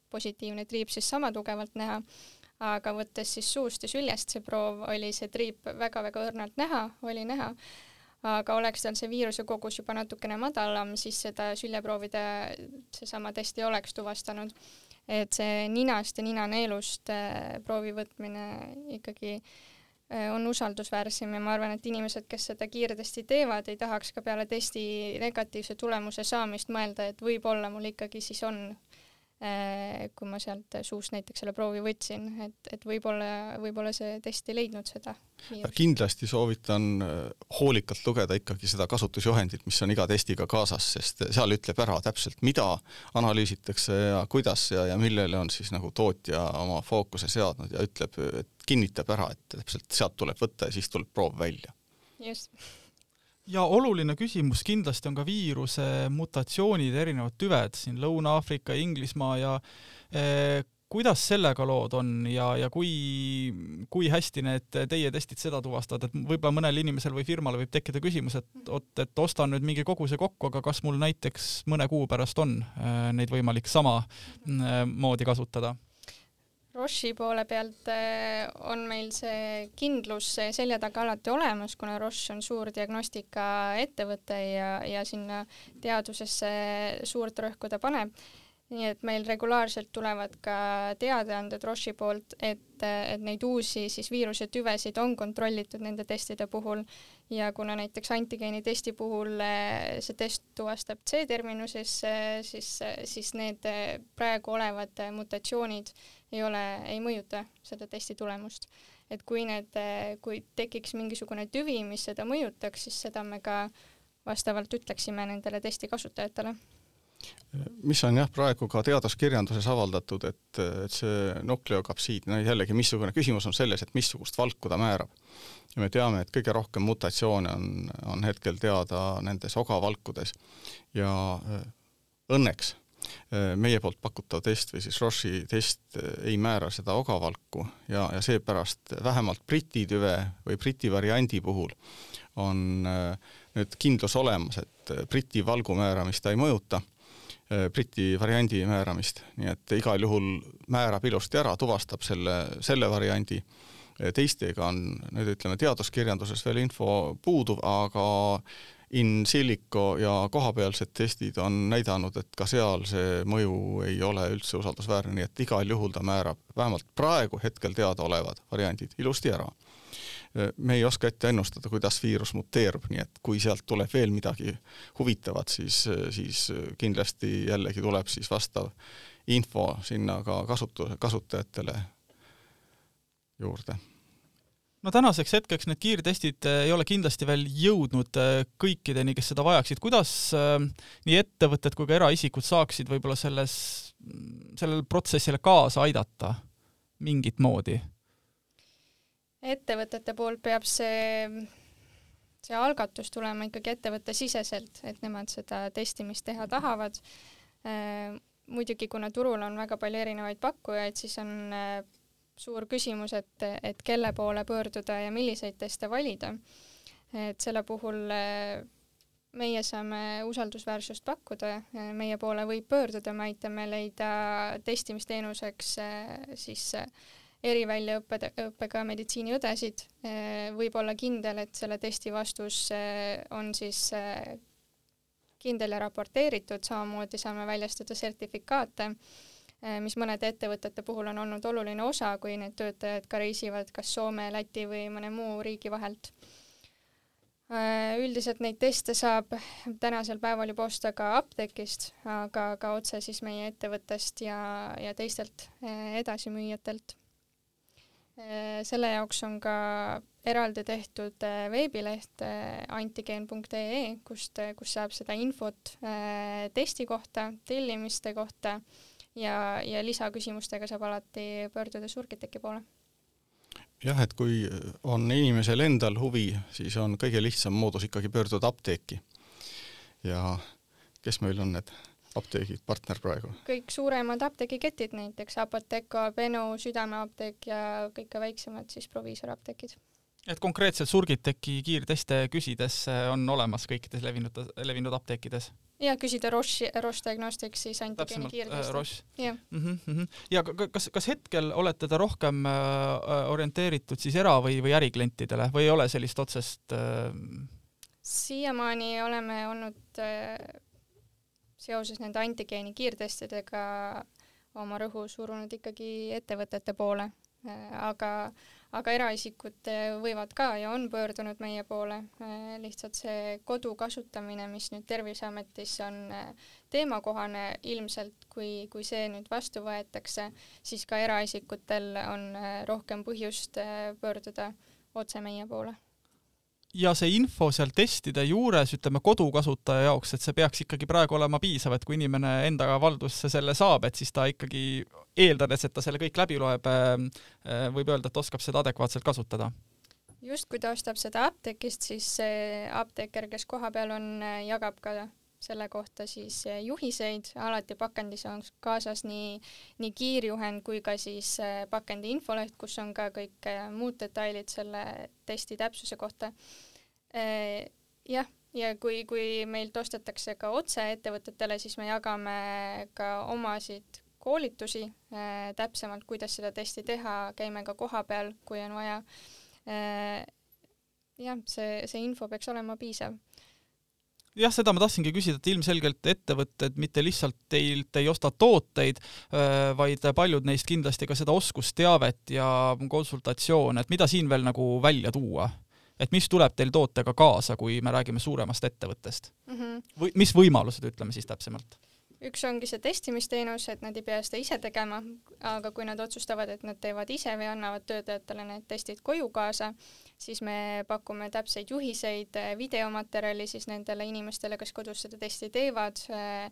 positiivne 0.10 0.66
triip 0.66 0.90
siis 0.94 1.10
sama 1.10 1.32
tugevalt 1.36 1.76
näha, 1.76 2.02
aga 2.64 2.94
võttes 2.98 3.36
siis 3.38 3.50
suust 3.54 3.84
ja 3.86 3.90
süljest 3.92 4.34
see 4.34 4.42
proov, 4.46 4.82
oli 4.90 5.12
see 5.14 5.30
triip 5.34 5.68
väga-väga 5.78 6.26
õrnalt 6.30 6.58
näha, 6.58 6.88
oli 7.06 7.26
näha, 7.28 7.52
aga 8.26 8.58
oleks 8.58 8.84
tal 8.86 8.98
see 8.98 9.10
viiruse 9.12 9.46
kogus 9.48 9.78
juba 9.78 9.94
natukene 9.98 10.38
madalam, 10.42 10.96
siis 10.98 11.20
seda 11.28 11.52
süljeproovide, 11.60 12.24
seesama 12.96 13.34
test 13.34 13.60
ei 13.60 13.68
oleks 13.68 13.94
tuvastanud. 13.94 14.54
et 15.08 15.32
see 15.32 15.70
ninast 15.72 16.18
ja 16.20 16.24
ninaneelust 16.26 17.10
äh, 17.16 17.62
proovi 17.64 17.94
võtmine 17.96 18.42
ikkagi 18.98 19.38
äh, 19.38 20.34
on 20.34 20.48
usaldusväärsem 20.48 21.32
ja 21.34 21.40
ma 21.40 21.54
arvan, 21.54 21.72
et 21.78 21.86
inimesed, 21.86 22.26
kes 22.28 22.50
seda 22.50 22.68
kiirtesti 22.68 23.24
teevad, 23.24 23.70
ei 23.72 23.78
tahaks 23.80 24.12
ka 24.12 24.22
peale 24.22 24.46
testi 24.46 25.16
negatiivse 25.22 25.78
tulemuse 25.80 26.28
saamist 26.28 26.68
mõelda, 26.68 27.08
et 27.08 27.24
võib-olla 27.24 27.70
mul 27.72 27.88
ikkagi 27.94 28.20
siis 28.22 28.44
on 28.44 28.60
kui 29.38 30.26
ma 30.30 30.40
sealt 30.42 30.80
suust 30.82 31.14
näiteks 31.14 31.44
selle 31.44 31.54
proovi 31.54 31.84
võtsin, 31.86 32.24
et, 32.42 32.72
et 32.74 32.86
võib-olla, 32.90 33.60
võib-olla 33.62 33.92
see 33.94 34.18
test 34.26 34.50
ei 34.50 34.58
leidnud 34.58 34.90
seda 34.90 35.14
kindlasti 35.76 36.28
soovitan 36.28 37.02
äh, 37.02 37.10
hoolikalt 37.60 38.02
lugeda 38.06 38.36
ikkagi 38.38 38.68
seda 38.68 38.88
kasutusjuhendit, 38.90 39.66
mis 39.66 39.82
on 39.86 39.94
iga 39.94 40.08
testiga 40.10 40.48
kaasas, 40.50 40.88
sest 40.98 41.24
seal 41.30 41.54
ütleb 41.56 41.80
ära 41.84 42.00
täpselt, 42.04 42.42
mida 42.42 42.66
analüüsitakse 43.20 43.98
ja 43.98 44.26
kuidas 44.30 44.72
ja, 44.72 44.88
ja 44.92 44.98
millele 44.98 45.38
on 45.38 45.52
siis 45.54 45.72
nagu 45.76 45.92
tootja 45.96 46.42
oma 46.64 46.82
fookuse 46.86 47.30
seadnud 47.32 47.72
ja 47.78 47.86
ütleb, 47.86 48.18
et 48.42 48.68
kinnitab 48.68 49.14
ära, 49.16 49.30
et 49.32 49.60
täpselt 49.60 49.88
sealt 49.94 50.18
tuleb 50.18 50.42
võtta 50.42 50.68
ja 50.68 50.76
siis 50.76 50.90
tuleb 50.90 51.14
proov 51.14 51.38
välja. 51.40 51.74
just 52.20 52.52
ja 53.48 53.64
oluline 53.64 54.16
küsimus 54.20 54.64
kindlasti 54.68 55.12
on 55.12 55.18
ka 55.18 55.26
viiruse 55.28 56.08
mutatsioonid, 56.14 56.96
erinevad 56.96 57.38
tüved 57.40 57.78
siin 57.80 58.00
Lõuna-Aafrika, 58.02 58.76
Inglismaa 58.78 59.38
ja 59.40 59.54
eh, 60.12 60.66
kuidas 60.92 61.24
sellega 61.30 61.66
lood 61.68 61.96
on 62.00 62.12
ja, 62.32 62.50
ja 62.60 62.70
kui, 62.72 62.92
kui 63.92 64.12
hästi 64.12 64.44
need 64.46 64.78
teie 64.92 65.12
testid 65.12 65.42
seda 65.42 65.62
tuvastavad, 65.64 66.08
et 66.08 66.16
võib-olla 66.30 66.56
mõnel 66.60 66.84
inimesel 66.84 67.16
või 67.16 67.28
firmal 67.28 67.60
võib 67.60 67.72
tekkida 67.72 68.02
küsimus, 68.04 68.38
et 68.40 68.72
oot, 68.72 68.88
et 69.04 69.24
ostan 69.24 69.52
nüüd 69.56 69.68
mingi 69.68 69.88
koguse 69.88 70.20
kokku, 70.20 70.52
aga 70.52 70.64
kas 70.66 70.84
mul 70.88 71.00
näiteks 71.02 71.68
mõne 71.72 71.90
kuu 71.92 72.08
pärast 72.08 72.40
on 72.44 72.60
eh, 72.62 73.12
neid 73.16 73.34
võimalik 73.34 73.72
sama 73.72 74.00
eh, 74.04 74.84
moodi 74.88 75.28
kasutada? 75.28 75.76
Roche'i 76.78 77.16
poole 77.18 77.42
pealt 77.50 77.90
eh, 77.90 78.46
on 78.70 78.84
meil 78.90 79.10
see 79.16 79.70
kindlus 79.78 80.30
selja 80.54 80.78
taga 80.82 81.02
alati 81.04 81.32
olemas, 81.34 81.74
kuna 81.80 81.98
Roche 81.98 82.36
on 82.36 82.44
suur 82.46 82.70
diagnostikaettevõte 82.76 84.42
ja, 84.52 84.74
ja 84.86 85.06
sinna 85.08 85.44
teadusesse 85.82 86.52
suurt 87.10 87.40
rõhku 87.48 87.72
ta 87.72 87.80
paneb. 87.82 88.14
Nii 88.68 88.84
et 88.84 89.04
meil 89.08 89.24
regulaarselt 89.24 89.94
tulevad 89.96 90.34
ka 90.44 90.58
teadaanded 91.00 91.64
Roche'i 91.64 91.96
poolt, 91.96 92.36
et, 92.44 92.84
et 92.84 93.22
neid 93.24 93.46
uusi 93.48 93.86
siis 93.90 94.12
viirusetüvesid 94.12 95.00
on 95.00 95.16
kontrollitud 95.18 95.82
nende 95.82 96.04
testide 96.06 96.50
puhul. 96.52 96.84
Ja 97.32 97.50
kuna 97.56 97.78
näiteks 97.80 98.12
antigeeni 98.12 98.62
testi 98.62 98.94
puhul 98.94 99.40
eh, 99.42 99.98
see 100.04 100.20
test 100.20 100.46
tuvastab 100.54 101.02
C-terminuses, 101.10 101.98
eh, 102.06 102.30
siis, 102.46 102.70
siis 103.08 103.34
need 103.40 103.66
praegu 104.20 104.60
olevad 104.60 105.08
mutatsioonid 105.16 105.96
ei 106.32 106.44
ole, 106.44 106.64
ei 106.92 107.00
mõjuta 107.04 107.46
seda 107.64 107.88
testi 107.88 108.16
tulemust. 108.16 108.68
et 109.10 109.22
kui 109.24 109.46
need, 109.48 109.78
kui 110.22 110.42
tekiks 110.56 110.94
mingisugune 110.94 111.48
tüvi, 111.48 111.80
mis 111.88 112.04
seda 112.10 112.26
mõjutaks, 112.28 112.88
siis 112.88 113.02
seda 113.08 113.24
me 113.24 113.40
ka 113.40 113.70
vastavalt 114.28 114.74
ütleksime 114.74 115.26
nendele 115.26 115.62
testi 115.64 115.88
kasutajatele 115.88 116.56
mis 117.84 118.04
on 118.04 118.18
jah, 118.20 118.30
praegu 118.34 118.68
ka 118.70 118.84
teaduskirjanduses 118.86 119.68
avaldatud, 119.72 120.28
et, 120.30 120.60
et 120.86 120.94
see 120.94 121.32
nukleokapsiid, 121.48 122.28
no 122.30 122.40
jällegi, 122.42 122.76
missugune 122.78 123.14
küsimus 123.16 123.48
on 123.50 123.56
selles, 123.56 123.82
et 123.84 123.94
missugust 123.98 124.38
valku 124.38 124.70
ta 124.70 124.78
määrab. 124.78 125.14
ja 125.76 125.82
me 125.82 125.90
teame, 125.94 126.22
et 126.22 126.34
kõige 126.34 126.54
rohkem 126.54 126.86
mutatsioone 126.86 127.54
on, 127.54 127.70
on 128.14 128.28
hetkel 128.28 128.60
teada 128.62 129.22
nendes 129.26 129.58
ogavalkudes 129.58 130.34
ja 130.98 131.10
õnneks 132.34 132.76
meie 133.56 133.80
poolt 133.84 134.00
pakutav 134.02 134.42
test 134.46 134.74
või 134.74 134.82
siis 134.84 135.00
Roche'i 135.02 135.44
test 135.50 135.98
äh, 136.00 136.14
ei 136.32 136.38
määra 136.42 136.70
seda 136.74 136.96
ogavalku 136.98 137.66
ja, 137.88 138.08
ja 138.14 138.22
seepärast 138.24 138.98
vähemalt 139.04 139.44
Briti 139.48 139.86
tüve 139.90 140.16
või 140.48 140.58
Briti 140.58 140.92
variandi 140.92 141.42
puhul 141.44 141.74
on 142.38 142.86
nüüd 142.86 143.80
kindlus 143.82 144.14
olemas, 144.20 144.60
et 144.62 144.92
Briti 145.10 145.42
valgu 145.46 145.74
määramist 145.74 146.22
ta 146.22 146.30
ei 146.30 146.38
mõjuta, 146.38 146.78
Briti 147.74 148.12
variandi 148.20 148.60
määramist, 148.70 149.24
nii 149.40 149.50
et 149.50 149.74
igal 149.80 150.04
juhul 150.04 150.28
määrab 150.74 151.06
ilusti 151.10 151.40
ära, 151.42 151.56
tuvastab 151.58 152.04
selle, 152.06 152.36
selle 152.62 152.90
variandi, 152.92 153.40
teistega 154.14 154.68
on 154.68 154.82
nüüd 155.16 155.32
ütleme, 155.34 155.58
teaduskirjanduses 155.58 156.44
veel 156.46 156.62
info 156.66 156.90
puuduv, 157.24 157.64
aga 157.66 158.06
in 158.92 159.26
silico 159.26 159.98
ja 159.98 160.30
kohapealsed 160.32 160.94
testid 160.94 161.38
on 161.38 161.70
näidanud, 161.70 162.16
et 162.18 162.30
ka 162.38 162.46
seal 162.48 162.86
see 162.88 163.24
mõju 163.28 163.58
ei 163.88 163.98
ole 164.04 164.24
üldse 164.32 164.58
usaldusväärne, 164.62 165.16
nii 165.18 165.26
et 165.28 165.44
igal 165.44 165.68
juhul 165.68 165.92
ta 165.92 166.04
määrab 166.08 166.40
vähemalt 166.56 166.88
praegu 166.96 167.40
hetkel 167.44 167.76
teadaolevad 167.76 168.40
variandid 168.52 168.96
ilusti 168.98 169.34
ära. 169.36 169.48
me 170.58 170.76
ei 170.76 170.86
oska 170.86 171.08
ette 171.08 171.30
ennustada, 171.30 171.70
kuidas 171.70 172.04
viirus 172.04 172.34
muteerub, 172.34 172.84
nii 172.90 173.00
et 173.02 173.20
kui 173.24 173.40
sealt 173.40 173.66
tuleb 173.66 173.90
veel 173.94 174.12
midagi 174.12 174.54
huvitavat, 175.00 175.48
siis, 175.50 175.88
siis 176.12 176.52
kindlasti 176.78 177.48
jällegi 177.48 177.82
tuleb 177.82 178.08
siis 178.08 178.32
vastav 178.32 178.70
info 179.28 179.78
sinna 179.84 180.22
ka 180.24 180.44
kasutu-, 180.48 180.92
kasutajatele 181.00 181.76
juurde 183.40 183.76
no 184.88 184.94
tänaseks 184.94 185.34
hetkeks 185.36 185.68
need 185.68 185.80
kiirtestid 185.84 186.48
äh, 186.48 186.62
ei 186.68 186.72
ole 186.72 186.86
kindlasti 186.88 187.28
veel 187.28 187.44
jõudnud 187.52 188.20
äh, 188.22 188.46
kõikideni, 188.62 189.16
kes 189.18 189.34
seda 189.34 189.44
vajaksid. 189.44 189.82
kuidas 189.84 190.12
äh, 190.38 190.56
nii 191.10 191.20
ettevõtted 191.20 191.76
kui 191.76 191.90
ka 191.90 191.98
eraisikud 191.98 192.46
saaksid 192.48 192.88
võib-olla 192.92 193.18
selles, 193.20 193.54
sellele 194.56 194.88
protsessile 194.88 195.42
kaasa 195.44 195.84
aidata 195.84 196.34
mingit 197.04 197.44
moodi? 197.44 197.76
ettevõtete 199.48 200.16
poolt 200.16 200.42
peab 200.44 200.64
see, 200.68 201.28
see 202.44 202.56
algatus 202.58 203.12
tulema 203.14 203.46
ikkagi 203.48 203.76
ettevõttesiseselt, 203.76 204.82
et 204.88 205.04
nemad 205.04 205.30
seda 205.32 205.68
testimist 205.72 206.26
teha 206.26 206.48
tahavad. 206.50 206.98
muidugi, 208.48 208.88
kuna 208.88 209.12
turul 209.12 209.42
on 209.44 209.56
väga 209.60 209.78
palju 209.78 210.00
erinevaid 210.00 210.40
pakkujaid, 210.42 210.98
siis 211.00 211.18
on 211.22 211.52
suur 212.38 212.68
küsimus, 212.70 213.14
et, 213.18 213.46
et 213.64 213.84
kelle 213.86 214.14
poole 214.14 214.44
pöörduda 214.46 215.02
ja 215.02 215.12
milliseid 215.12 215.58
teste 215.58 215.90
valida. 215.90 216.34
et 217.14 217.40
selle 217.42 217.64
puhul 217.64 218.12
eh, 218.12 218.64
meie 219.38 219.62
saame 219.64 220.24
usaldusväärsust 220.28 221.06
pakkuda, 221.08 221.62
meie 221.96 222.18
poole 222.18 222.44
võib 222.50 222.68
pöörduda, 222.70 223.14
me 223.14 223.30
aitame 223.30 223.68
leida 223.70 224.10
testimisteenuseks 224.66 225.78
eh, 225.84 226.12
siis 226.36 226.74
eh, 226.76 226.90
eriväljaõppe, 227.48 228.20
õppega 228.48 228.82
meditsiiniõdesid, 228.84 229.84
võib 230.58 230.76
olla 230.76 230.96
kindel, 230.98 231.44
et 231.44 231.54
selle 231.56 231.78
testi 231.78 232.10
vastus 232.12 232.72
on 233.38 233.52
siis 233.54 233.92
kindel 235.38 235.76
ja 235.76 235.84
raporteeritud, 235.86 236.66
samamoodi 236.66 237.22
saame 237.22 237.46
väljastada 237.46 237.96
sertifikaate 237.96 238.90
mis 239.82 239.96
mõnede 239.98 240.30
ettevõtete 240.30 240.84
puhul 240.86 241.08
on 241.10 241.18
olnud 241.24 241.46
oluline 241.50 241.82
osa, 241.84 242.12
kui 242.22 242.36
need 242.38 242.54
töötajad 242.58 243.08
ka 243.10 243.22
reisivad 243.22 243.72
kas 243.74 243.90
Soome, 243.96 244.30
Läti 244.34 244.68
või 244.70 244.86
mõne 244.94 245.10
muu 245.14 245.40
riigi 245.46 245.72
vahelt. 245.74 246.12
Äh, 247.48 247.96
üldiselt 248.04 248.42
neid 248.44 248.58
teste 248.60 248.92
saab 248.98 249.32
tänasel 249.80 250.20
päeval 250.20 250.52
juba 250.52 250.66
osta 250.68 250.92
ka 250.92 251.14
apteegist, 251.22 251.94
aga 252.04 252.50
ka 252.60 252.74
otse 252.76 253.00
siis 253.02 253.22
meie 253.24 253.46
ettevõttest 253.54 254.20
ja, 254.26 254.40
ja 254.84 254.92
teistelt 254.98 255.48
äh, 255.64 256.00
edasimüüjatelt. 256.04 256.98
selle 258.66 258.88
jaoks 258.90 259.20
on 259.28 259.36
ka 259.38 259.52
eraldi 260.26 260.64
tehtud 260.66 261.22
veebileht 261.54 262.24
antigeen.ee, 262.74 263.84
kust, 264.04 264.42
kus 264.58 264.74
saab 264.74 264.96
seda 264.98 265.14
infot 265.14 265.76
testi 266.58 266.88
kohta, 266.90 267.28
tellimiste 267.46 268.16
kohta 268.18 268.56
ja, 269.18 269.62
ja 269.66 269.84
lisaküsimustega 269.86 270.68
saab 270.70 270.88
alati 270.88 271.48
pöörduda 271.54 271.88
Surgiteki 271.88 272.40
poole. 272.40 272.62
jah, 273.84 274.00
et 274.02 274.14
kui 274.14 274.46
on 274.84 275.12
inimesel 275.12 275.66
endal 275.66 276.00
huvi, 276.00 276.30
siis 276.52 276.78
on 276.78 276.98
kõige 277.02 277.22
lihtsam 277.24 277.54
moodus 277.54 277.88
ikkagi 277.90 278.10
pöörduda 278.10 278.48
apteeki. 278.48 279.02
ja 280.04 280.38
kes 281.02 281.22
meil 281.22 281.40
on 281.40 281.54
need 281.58 281.72
apteegid 282.16 282.64
partner 282.66 283.00
praegu? 283.02 283.34
kõik 283.50 283.74
suuremad 283.74 284.22
apteegiketid, 284.22 284.96
näiteks 284.98 285.38
Apotheka, 285.44 286.12
Benu, 286.16 286.58
Südameapteek 286.58 287.52
ja 287.52 287.62
kõik 287.94 288.10
ka 288.10 288.24
väiksemad 288.24 288.70
siis 288.70 288.88
proviisorapteegid 288.88 289.78
et 290.28 290.40
konkreetselt 290.44 290.90
Surgiteki 290.90 291.62
kiirteste 291.66 292.26
küsides 292.32 292.84
on 293.12 293.24
olemas 293.30 293.68
kõikides 293.70 294.04
levinud, 294.04 294.42
levinud 294.68 294.94
apteekides? 294.98 295.52
ja 295.80 295.94
küsida 296.00 296.30
Roche'i, 296.34 296.70
Roche 296.82 297.06
Diagnostics 297.06 297.64
siis 297.68 297.82
antigeeni 297.86 298.30
kiirtesti. 298.32 298.74
Roche. 298.74 299.04
jah 299.18 299.38
mm 299.50 299.80
-hmm.. 299.86 300.08
ja 300.32 300.44
kas, 300.44 300.90
kas 300.94 301.08
hetkel 301.08 301.52
olete 301.54 301.88
te 301.88 301.98
rohkem 301.98 302.46
äh, 302.46 303.30
orienteeritud 303.30 304.00
siis 304.00 304.16
era- 304.16 304.40
või, 304.42 304.62
või 304.64 304.74
äriklientidele 304.74 305.50
või 305.54 305.68
ei 305.68 305.70
ole 305.70 305.90
sellist 305.90 306.20
otsest 306.20 306.74
äh... 306.74 307.14
siiamaani 308.02 309.02
oleme 309.02 309.48
olnud 309.48 310.00
äh, 310.00 310.38
seoses 311.58 312.00
nende 312.00 312.20
antigeeni 312.20 312.74
kiirtestidega 312.74 314.06
oma 314.56 314.78
rõhu 314.78 315.08
surunud 315.08 315.54
ikkagi 315.54 316.14
ettevõtete 316.14 316.74
poole 316.74 317.12
äh,, 317.46 317.84
aga 317.90 318.26
äh, 318.26 318.57
aga 318.76 318.94
eraisikud 318.98 319.70
võivad 320.04 320.34
ka 320.36 320.50
ja 320.60 320.74
on 320.76 320.90
pöördunud 320.92 321.40
meie 321.40 321.64
poole, 321.68 322.02
lihtsalt 322.64 323.00
see 323.00 323.40
kodu 323.48 323.74
kasutamine, 323.80 324.50
mis 324.52 324.70
nüüd 324.74 324.86
Terviseametis 324.90 325.78
on 325.88 326.02
äh, 326.12 326.52
teemakohane 326.74 327.48
ilmselt, 327.64 328.28
kui, 328.34 328.68
kui 328.72 328.84
see 328.84 329.08
nüüd 329.14 329.32
vastu 329.32 329.64
võetakse, 329.66 330.30
siis 330.64 330.86
ka 330.86 331.00
eraisikutel 331.06 331.96
on 332.04 332.30
rohkem 332.68 333.08
põhjust 333.08 333.62
pöörduda 334.02 334.52
otse 334.98 335.22
meie 335.24 335.48
poole 335.48 335.78
ja 336.78 336.94
see 336.98 337.14
info 337.18 337.50
seal 337.54 337.72
testide 337.76 338.24
juures, 338.28 338.74
ütleme 338.78 339.02
kodukasutaja 339.04 339.88
jaoks, 339.88 340.14
et 340.14 340.24
see 340.24 340.36
peaks 340.38 340.64
ikkagi 340.66 340.90
praegu 340.90 341.18
olema 341.18 341.40
piisav, 341.42 341.76
et 341.76 341.86
kui 341.88 341.98
inimene 341.98 342.34
enda 342.48 342.70
valdusse 342.82 343.32
selle 343.34 343.56
saab, 343.58 343.88
et 343.88 343.98
siis 343.98 344.14
ta 344.14 344.28
ikkagi 344.30 344.64
eeldades, 345.18 345.66
et 345.66 345.74
ta 345.74 345.84
selle 345.84 346.02
kõik 346.02 346.20
läbi 346.22 346.40
loeb, 346.42 346.68
äh, 346.70 346.94
äh, 347.48 347.68
võib 347.74 347.94
öelda, 347.94 348.12
et 348.12 348.22
oskab 348.22 348.44
seda 348.44 348.62
adekvaatselt 348.64 349.06
kasutada. 349.06 349.52
Just, 350.22 350.48
kui 350.50 350.60
ta 350.60 350.74
ostab 350.74 350.98
seda 350.98 351.28
apteegist, 351.30 351.86
siis 351.90 352.10
see 352.20 352.66
apteeker, 352.74 353.30
kes 353.32 353.46
kohapeal 353.50 353.94
on, 353.98 354.12
äh, 354.26 354.44
jagab 354.50 354.82
ka 354.82 355.08
selle 355.48 355.68
kohta 355.70 356.08
siis 356.10 356.48
juhiseid, 356.66 357.28
alati 357.38 357.76
pakendis 357.78 358.24
on 358.26 358.42
kaasas 358.60 359.04
nii, 359.06 359.36
nii 359.78 359.92
kiirjuhend 359.94 360.64
kui 360.66 360.80
ka 360.82 360.96
siis 360.98 361.36
pakendi 361.70 362.10
infoleht, 362.16 362.56
kus 362.58 362.80
on 362.82 362.90
ka 362.98 363.12
kõik 363.14 363.46
muud 363.76 364.00
detailid 364.02 364.50
selle 364.50 364.82
testi 365.30 365.58
täpsuse 365.60 365.96
kohta. 366.02 366.32
Äh, 366.34 366.67
jah, 367.18 368.28
ja 368.58 368.74
kui, 368.82 369.04
kui 369.10 369.46
meilt 369.50 369.78
ostetakse 369.78 370.36
ka 370.40 370.52
otse 370.56 370.84
ettevõtetele, 370.96 371.60
siis 371.62 371.78
me 371.80 371.90
jagame 371.90 372.38
ka 372.98 373.24
omasid 373.34 374.02
koolitusi 374.28 374.84
äh, 374.88 375.54
täpsemalt, 375.56 376.04
kuidas 376.08 376.36
seda 376.36 376.52
testi 376.56 376.84
teha, 376.88 377.34
käime 377.38 377.64
ka 377.68 377.78
kohapeal, 377.80 378.34
kui 378.46 378.62
on 378.66 378.76
vaja 378.78 379.02
äh,. 379.68 380.26
jah, 381.18 381.40
see, 381.50 381.86
see 381.90 382.04
info 382.04 382.28
peaks 382.30 382.50
olema 382.52 382.76
piisav 382.78 383.16
jah, 384.38 384.54
seda 384.54 384.74
ma 384.76 384.84
tahtsingi 384.84 385.14
küsida, 385.16 385.40
et 385.40 385.52
ilmselgelt 385.54 386.12
ettevõtted 386.14 386.78
mitte 386.82 387.04
lihtsalt 387.06 387.38
teilt 387.50 387.98
ei 388.02 388.10
osta 388.12 388.32
tooteid, 388.32 389.00
äh, 389.32 389.72
vaid 389.78 390.04
paljud 390.16 390.50
neist 390.50 390.68
kindlasti 390.70 391.10
ka 391.10 391.18
seda 391.18 391.36
oskusteavet 391.38 392.36
ja 392.38 392.50
konsultatsioone, 392.90 393.82
et 393.82 393.94
mida 393.94 394.10
siin 394.10 394.30
veel 394.30 394.46
nagu 394.48 394.76
välja 394.84 395.14
tuua? 395.16 395.50
Et 396.00 396.12
mis 396.12 396.30
tuleb 396.30 396.56
teil 396.56 396.72
tootega 396.74 397.14
kaasa, 397.18 397.56
kui 397.56 397.82
me 397.82 397.92
räägime 397.92 398.20
suuremast 398.20 398.64
ettevõttest 398.64 399.32
mm? 399.48 399.60
-hmm. 399.60 399.84
või 400.00 400.12
mis 400.16 400.34
võimalused, 400.36 400.86
ütleme 400.86 401.12
siis 401.12 401.26
täpsemalt? 401.26 401.80
üks 402.22 402.44
ongi 402.50 402.66
see 402.66 402.80
testimisteenus, 402.82 403.68
et 403.70 403.84
nad 403.86 403.98
ei 403.98 404.02
pea 404.06 404.22
seda 404.26 404.40
ise 404.42 404.58
tegema, 404.62 405.02
aga 405.46 405.72
kui 405.72 405.86
nad 405.86 406.00
otsustavad, 406.00 406.50
et 406.50 406.64
nad 406.66 406.80
teevad 406.82 407.10
ise 407.14 407.36
või 407.38 407.50
annavad 407.52 407.86
töötajatele 407.86 408.46
need 408.48 408.66
testid 408.68 409.04
koju 409.06 409.30
kaasa, 409.30 409.74
siis 410.18 410.42
me 410.42 410.84
pakume 410.88 411.30
täpseid 411.30 411.70
juhiseid, 411.70 412.40
videomaterjali 412.58 413.48
siis 413.48 413.68
nendele 413.68 414.06
inimestele, 414.10 414.58
kes 414.58 414.74
kodus 414.74 415.06
seda 415.06 415.18
testi 415.22 415.50
teevad 415.54 416.02
äh,, 416.10 416.52